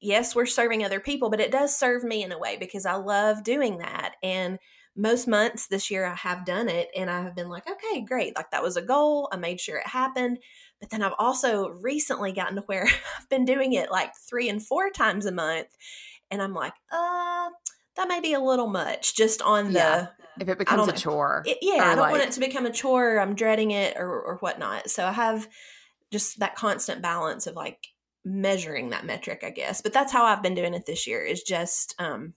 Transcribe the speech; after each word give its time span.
yes, 0.00 0.34
we're 0.34 0.46
serving 0.46 0.84
other 0.84 1.00
people, 1.00 1.30
but 1.30 1.40
it 1.40 1.52
does 1.52 1.76
serve 1.76 2.04
me 2.04 2.22
in 2.22 2.32
a 2.32 2.38
way 2.38 2.56
because 2.58 2.86
I 2.86 2.94
love 2.94 3.44
doing 3.44 3.78
that. 3.78 4.14
And 4.22 4.58
most 4.94 5.26
months 5.26 5.68
this 5.68 5.90
year 5.90 6.04
I 6.04 6.14
have 6.14 6.44
done 6.44 6.68
it 6.68 6.88
and 6.94 7.08
I 7.10 7.22
have 7.22 7.34
been 7.34 7.48
like, 7.48 7.64
okay, 7.68 8.02
great. 8.02 8.36
Like 8.36 8.50
that 8.50 8.62
was 8.62 8.76
a 8.76 8.82
goal. 8.82 9.28
I 9.32 9.36
made 9.36 9.60
sure 9.60 9.78
it 9.78 9.86
happened. 9.86 10.38
But 10.80 10.90
then 10.90 11.02
I've 11.02 11.14
also 11.18 11.68
recently 11.68 12.32
gotten 12.32 12.56
to 12.56 12.62
where 12.62 12.86
I've 13.18 13.28
been 13.28 13.44
doing 13.44 13.72
it 13.72 13.90
like 13.90 14.12
three 14.28 14.48
and 14.48 14.64
four 14.64 14.90
times 14.90 15.24
a 15.26 15.32
month. 15.32 15.68
And 16.30 16.42
I'm 16.42 16.54
like, 16.54 16.74
uh, 16.90 17.48
that 17.96 18.08
may 18.08 18.20
be 18.20 18.32
a 18.32 18.40
little 18.40 18.68
much 18.68 19.14
just 19.14 19.40
on 19.42 19.70
yeah. 19.70 20.08
the. 20.36 20.42
If 20.42 20.48
it 20.48 20.58
becomes 20.58 20.88
a 20.88 20.92
chore. 20.92 21.42
It, 21.44 21.58
yeah, 21.60 21.84
I 21.84 21.94
don't 21.94 21.98
like, 21.98 22.12
want 22.12 22.24
it 22.24 22.32
to 22.32 22.40
become 22.40 22.64
a 22.64 22.72
chore. 22.72 23.18
I'm 23.18 23.34
dreading 23.34 23.70
it 23.70 23.96
or, 23.98 24.08
or 24.08 24.36
whatnot. 24.38 24.88
So 24.88 25.06
I 25.06 25.12
have 25.12 25.46
just 26.12 26.38
that 26.38 26.54
constant 26.54 27.02
balance 27.02 27.46
of 27.46 27.56
like 27.56 27.88
measuring 28.24 28.90
that 28.90 29.06
metric, 29.06 29.42
I 29.42 29.50
guess. 29.50 29.80
But 29.80 29.92
that's 29.92 30.12
how 30.12 30.24
I've 30.24 30.42
been 30.42 30.54
doing 30.54 30.74
it 30.74 30.86
this 30.86 31.06
year 31.06 31.22
is 31.22 31.42
just 31.42 31.94
um, 31.98 32.34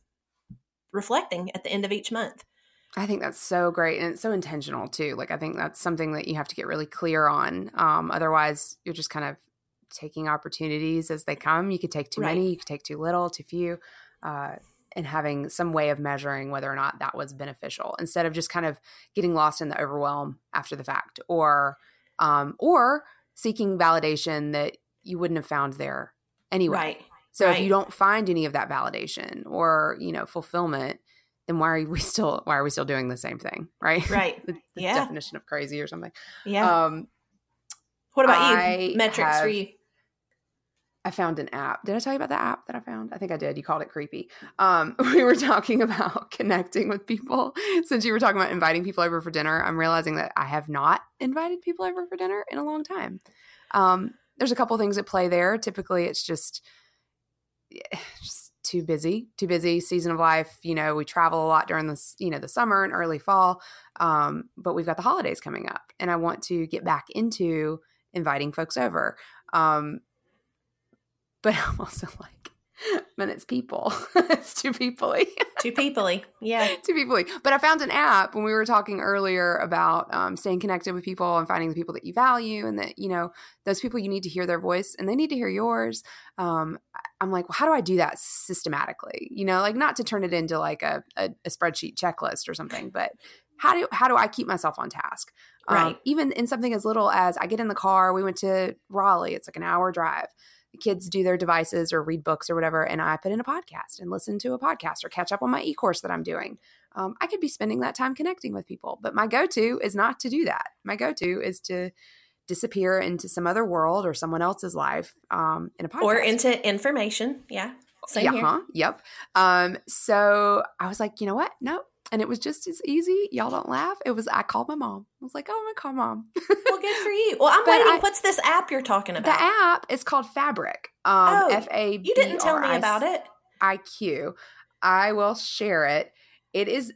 reflecting 0.92 1.52
at 1.54 1.64
the 1.64 1.72
end 1.72 1.86
of 1.86 1.92
each 1.92 2.12
month. 2.12 2.44
I 2.98 3.06
think 3.06 3.22
that's 3.22 3.40
so 3.40 3.72
great 3.72 4.00
and 4.00 4.14
it's 4.14 4.22
so 4.22 4.32
intentional 4.32 4.88
too. 4.88 5.16
Like 5.16 5.30
I 5.30 5.38
think 5.38 5.58
that's 5.58 5.82
something 5.82 6.14
that 6.14 6.28
you 6.28 6.36
have 6.36 6.48
to 6.48 6.56
get 6.56 6.66
really 6.66 6.86
clear 6.86 7.28
on. 7.28 7.70
Um, 7.76 8.10
otherwise, 8.10 8.78
you're 8.86 8.94
just 8.94 9.10
kind 9.10 9.26
of 9.26 9.36
taking 9.94 10.28
opportunities 10.30 11.12
as 11.12 11.26
they 11.26 11.36
come. 11.36 11.72
You 11.72 11.80
could 11.80 11.92
take 11.92 12.10
too 12.10 12.22
right. 12.22 12.34
many, 12.36 12.50
you 12.50 12.58
could 12.58 12.68
take 12.68 12.84
too 12.84 12.98
little, 12.98 13.30
too 13.30 13.44
few, 13.44 13.80
uh, 14.24 14.56
and 14.94 15.06
having 15.06 15.50
some 15.50 15.74
way 15.74 15.90
of 15.90 16.00
measuring 16.00 16.52
whether 16.52 16.72
or 16.72 16.76
not 16.76 17.00
that 17.00 17.18
was 17.18 17.34
beneficial 17.34 17.96
instead 18.00 18.26
of 18.26 18.32
just 18.32 18.50
kind 18.50 18.66
of 18.66 18.80
getting 19.14 19.34
lost 19.34 19.60
in 19.60 19.68
the 19.68 19.82
overwhelm 19.82 20.40
after 20.54 20.78
the 20.78 20.86
fact, 20.86 21.20
or 21.28 21.78
um, 22.18 22.56
or 22.60 23.04
seeking 23.36 23.78
validation 23.78 24.54
that 24.54 24.78
you 25.04 25.20
wouldn't 25.20 25.38
have 25.38 25.46
found 25.46 25.74
there 25.74 26.14
anyway. 26.52 26.78
Right. 26.78 27.02
So 27.32 27.46
right. 27.46 27.58
if 27.58 27.64
you 27.64 27.70
don't 27.70 27.94
find 27.94 28.30
any 28.30 28.46
of 28.46 28.54
that 28.54 28.70
validation 28.70 29.44
or, 29.46 29.98
you 30.00 30.12
know, 30.12 30.26
fulfillment, 30.26 31.00
then 31.48 31.60
why 31.60 31.70
are 31.70 31.86
we 31.86 32.00
still 32.14 32.42
why 32.46 32.58
are 32.58 32.64
we 32.64 32.70
still 32.70 32.86
doing 32.86 33.10
the 33.10 33.18
same 33.18 33.38
thing? 33.38 33.68
Right. 33.82 34.10
Right. 34.10 34.44
the, 34.48 34.54
the 34.76 34.82
yeah. 34.82 34.96
definition 34.96 35.38
of 35.38 35.46
crazy 35.46 35.82
or 35.82 35.88
something. 35.88 36.12
Yeah. 36.46 36.86
Um 36.86 37.08
what 38.14 38.26
about 38.26 38.42
I 38.42 38.78
you? 38.78 38.98
Metrics 38.98 39.30
have, 39.30 39.42
for 39.42 39.50
you? 39.50 39.68
I 41.06 41.12
found 41.12 41.38
an 41.38 41.54
app. 41.54 41.86
Did 41.86 41.96
I 41.96 42.00
tell 42.00 42.14
you 42.14 42.18
about 42.18 42.30
the 42.30 42.42
app 42.42 42.66
that 42.66 42.76
I 42.76 42.80
found? 42.80 43.14
I 43.14 43.20
think 43.20 43.32
I 43.32 43.38
did. 43.38 43.58
You 43.58 43.64
called 43.64 43.84
it 43.84 43.90
creepy. 43.90 44.28
Um, 44.58 44.96
we 45.14 45.24
were 45.24 45.36
talking 45.36 45.84
about 45.84 46.32
connecting 46.38 46.90
with 46.90 47.06
people. 47.06 47.54
Since 47.84 48.04
you 48.06 48.12
were 48.12 48.20
talking 48.20 48.42
about 48.42 48.52
inviting 48.52 48.84
people 48.84 49.04
over 49.04 49.22
for 49.22 49.30
dinner, 49.30 49.64
I'm 49.64 49.78
realizing 49.78 50.16
that 50.16 50.34
I 50.36 50.46
have 50.46 50.68
not 50.68 51.02
invited 51.20 51.62
people 51.62 51.86
over 51.86 52.08
for 52.08 52.18
dinner 52.18 52.44
in 52.50 52.58
a 52.58 52.64
long 52.64 52.84
time. 52.84 53.22
Um, 53.72 54.16
there's 54.40 54.52
a 54.52 54.56
couple 54.56 54.76
things 54.80 54.98
at 54.98 55.06
play 55.06 55.28
there. 55.28 55.60
Typically, 55.60 56.06
it's 56.06 56.24
just, 56.24 56.64
just 58.24 58.52
too 58.64 58.84
busy, 58.84 59.28
too 59.38 59.46
busy 59.46 59.80
season 59.80 60.12
of 60.12 60.18
life. 60.18 60.58
You 60.64 60.74
know, 60.74 60.96
we 60.96 61.06
travel 61.06 61.46
a 61.46 61.48
lot 61.48 61.68
during 61.68 61.86
this, 61.86 62.16
you 62.18 62.32
know, 62.32 62.40
the 62.40 62.48
summer 62.48 62.84
and 62.84 62.92
early 62.92 63.20
fall. 63.20 63.62
Um, 64.00 64.50
but 64.58 64.74
we've 64.74 64.88
got 64.88 64.98
the 64.98 65.04
holidays 65.04 65.40
coming 65.40 65.70
up, 65.70 65.94
and 66.00 66.10
I 66.10 66.16
want 66.16 66.42
to 66.46 66.66
get 66.66 66.84
back 66.84 67.06
into 67.12 67.80
inviting 68.12 68.52
folks 68.52 68.76
over. 68.76 69.18
Um, 69.54 70.00
but 71.46 71.56
I'm 71.68 71.80
also 71.80 72.08
like, 72.20 72.52
man, 73.18 73.30
it's 73.30 73.46
people. 73.46 73.94
it's 74.16 74.60
too 74.60 74.72
peoply. 74.72 75.28
too 75.62 75.72
peoply. 75.72 76.24
Yeah. 76.42 76.68
too 76.86 76.94
peoply. 76.94 77.30
But 77.44 77.54
I 77.54 77.60
found 77.60 77.82
an 77.82 77.92
app 77.92 78.34
when 78.34 78.44
we 78.44 78.52
were 78.52 78.66
talking 78.66 79.00
earlier 79.00 79.56
about 79.58 80.12
um, 80.14 80.36
staying 80.36 80.60
connected 80.60 80.94
with 80.94 81.04
people 81.04 81.38
and 81.38 81.48
finding 81.48 81.70
the 81.70 81.76
people 81.76 81.94
that 81.94 82.04
you 82.04 82.14
value 82.14 82.66
and 82.66 82.80
that, 82.80 82.98
you 82.98 83.10
know, 83.10 83.32
those 83.64 83.80
people 83.80 84.00
you 84.00 84.10
need 84.10 84.24
to 84.24 84.30
hear 84.30 84.48
their 84.48 84.60
voice 84.60 84.96
and 84.98 85.08
they 85.08 85.16
need 85.16 85.30
to 85.30 85.36
hear 85.36 85.48
yours. 85.48 86.02
Um, 86.40 86.80
I'm 87.22 87.32
like, 87.32 87.48
well, 87.48 87.56
how 87.58 87.68
do 87.68 87.74
I 87.74 87.82
do 87.82 87.98
that 87.98 88.18
systematically? 88.18 89.30
You 89.30 89.46
know, 89.46 89.62
like 89.62 89.76
not 89.76 89.96
to 89.98 90.04
turn 90.04 90.24
it 90.24 90.34
into 90.34 90.58
like 90.58 90.82
a, 90.82 91.04
a, 91.16 91.30
a 91.46 91.50
spreadsheet 91.50 91.96
checklist 91.96 92.50
or 92.50 92.56
something, 92.56 92.90
but 92.90 93.12
how 93.58 93.74
do 93.74 93.88
how 93.92 94.10
do 94.10 94.18
I 94.18 94.28
keep 94.28 94.48
myself 94.48 94.76
on 94.80 94.90
task? 94.90 95.32
Um, 95.68 95.76
right. 95.76 95.98
even 96.06 96.32
in 96.34 96.46
something 96.46 96.74
as 96.74 96.84
little 96.84 97.10
as 97.10 97.38
I 97.38 97.46
get 97.46 97.60
in 97.60 97.68
the 97.68 97.76
car, 97.76 98.14
we 98.14 98.24
went 98.24 98.38
to 98.38 98.76
Raleigh. 98.90 99.34
It's 99.34 99.48
like 99.48 99.56
an 99.56 99.64
hour 99.64 99.92
drive 99.92 100.28
kids 100.80 101.10
do 101.10 101.24
their 101.24 101.38
devices 101.38 101.92
or 101.94 102.04
read 102.04 102.24
books 102.24 102.50
or 102.50 102.56
whatever, 102.56 102.84
and 102.84 103.02
I 103.02 103.18
put 103.18 103.32
in 103.32 103.40
a 103.40 103.44
podcast 103.44 104.00
and 104.00 104.10
listen 104.10 104.40
to 104.40 104.54
a 104.54 104.60
podcast 104.60 105.04
or 105.04 105.10
catch 105.10 105.32
up 105.32 105.42
on 105.42 105.52
my 105.52 105.62
e 105.62 105.74
course 105.74 106.02
that 106.02 106.12
I'm 106.12 106.24
doing. 106.24 106.58
Um, 106.96 107.16
I 107.20 107.28
could 107.28 107.42
be 107.42 107.48
spending 107.48 107.82
that 107.82 107.96
time 107.96 108.16
connecting 108.16 108.54
with 108.54 108.66
people, 108.66 109.00
but 109.02 109.14
my 109.14 109.28
go 109.28 109.46
to 109.48 109.80
is 109.84 109.96
not 109.96 110.20
to 110.22 110.30
do 110.30 110.46
that. 110.46 110.68
My 110.84 110.96
go 110.96 111.14
to 111.14 111.42
is 111.42 111.60
to 111.62 111.92
disappear 112.48 113.00
into 113.00 113.28
some 113.28 113.48
other 113.48 113.66
world 113.66 114.06
or 114.06 114.14
someone 114.14 114.42
else's 114.42 114.76
life 114.76 115.14
um, 115.32 115.72
in 115.80 115.86
a 115.86 115.90
podcast 115.90 116.04
or 116.04 116.16
into 116.16 116.68
information. 116.68 117.44
Yeah. 117.50 117.74
Same 118.08 118.36
yeah. 118.36 118.42
Huh? 118.42 118.62
Yep. 118.74 119.02
Um, 119.34 119.78
so 119.88 120.64
I 120.80 120.88
was 120.88 121.00
like, 121.00 121.22
you 121.22 121.28
know 121.28 121.36
what? 121.36 121.52
No, 121.60 121.82
and 122.12 122.22
it 122.22 122.28
was 122.28 122.40
just 122.40 122.68
as 122.68 122.82
easy. 122.86 123.30
Y'all 123.32 123.50
don't 123.50 123.70
laugh. 123.70 123.98
It 124.06 124.12
was 124.12 124.28
I 124.28 124.44
called 124.44 124.68
my 124.68 124.76
mom. 124.76 125.06
I 125.22 125.26
was 125.26 125.34
like, 125.34 125.48
"Oh, 125.50 125.54
I'm 125.54 125.66
gonna 125.66 125.76
call 125.76 125.94
mom." 125.94 126.28
well, 126.50 126.80
good 126.80 126.96
for 126.98 127.10
you. 127.10 127.38
Well, 127.40 127.50
I'm 127.52 127.66
but 127.66 127.72
waiting. 127.72 127.88
I, 127.88 128.00
What's 128.00 128.22
this 128.22 128.40
app 128.44 128.72
you're 128.72 128.82
talking 128.82 129.16
about? 129.16 129.38
The 129.38 129.44
app 129.44 129.86
is 129.90 130.04
called 130.04 130.26
Fabriq. 130.28 130.88
Um, 131.04 131.44
oh, 131.44 131.48
F 131.52 131.68
A. 131.72 132.00
You 132.04 132.16
didn't 132.16 132.40
tell 132.40 132.60
me 132.60 132.76
about 132.76 133.04
it. 133.04 133.24
I 133.62 133.78
Q. 133.78 134.36
I 134.82 135.14
will 135.14 135.36
share 135.36 135.86
it. 135.86 136.12
It 136.54 136.68
is 136.68 136.94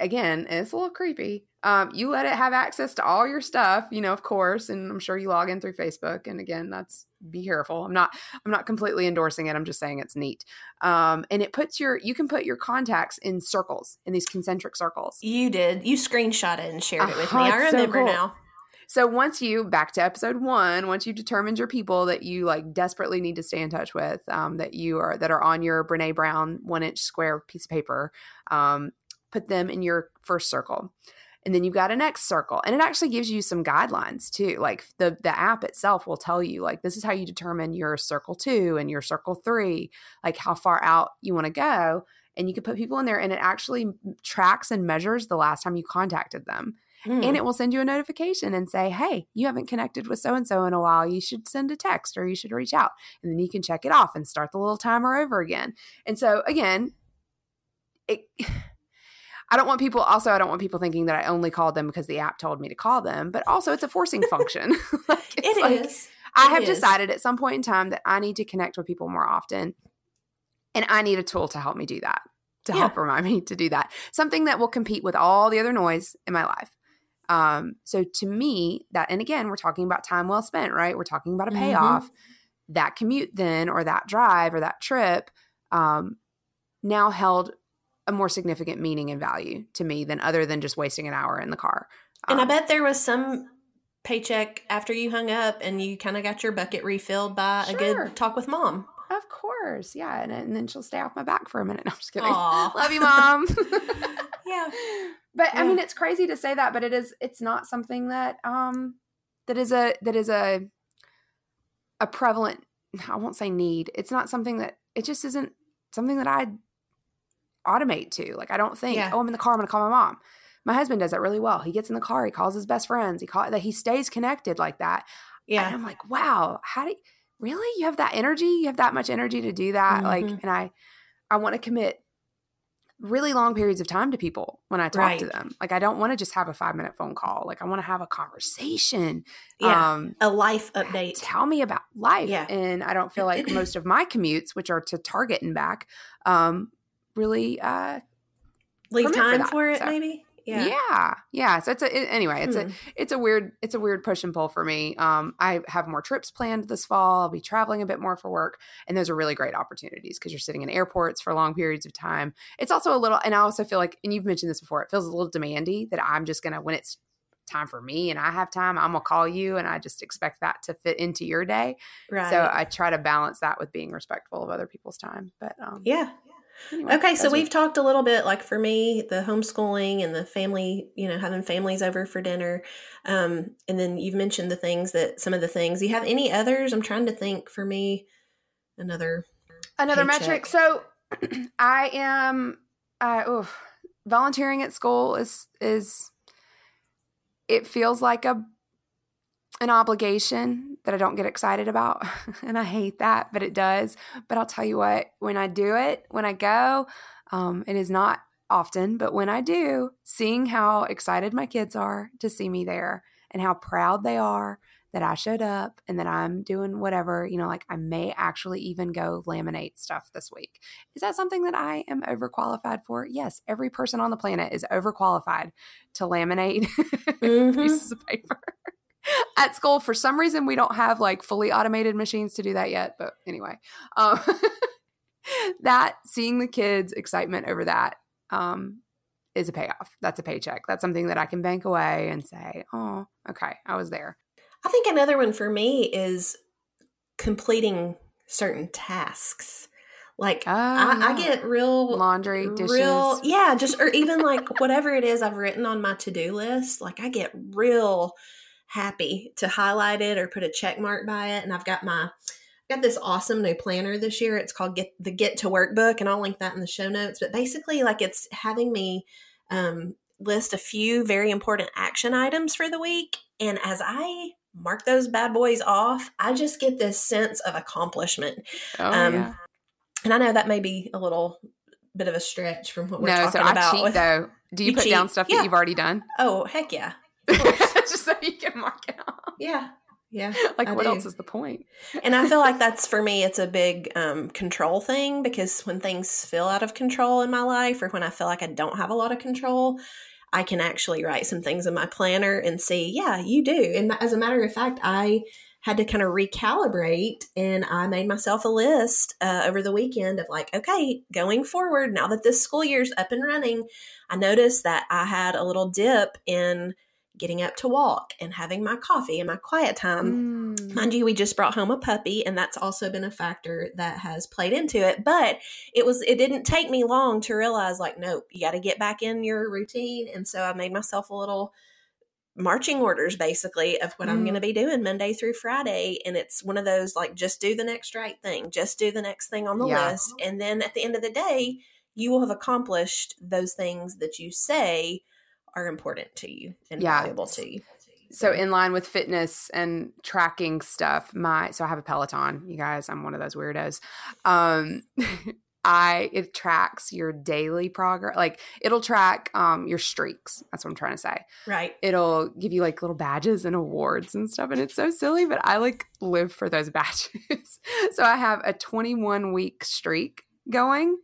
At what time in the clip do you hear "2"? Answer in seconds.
38.36-38.76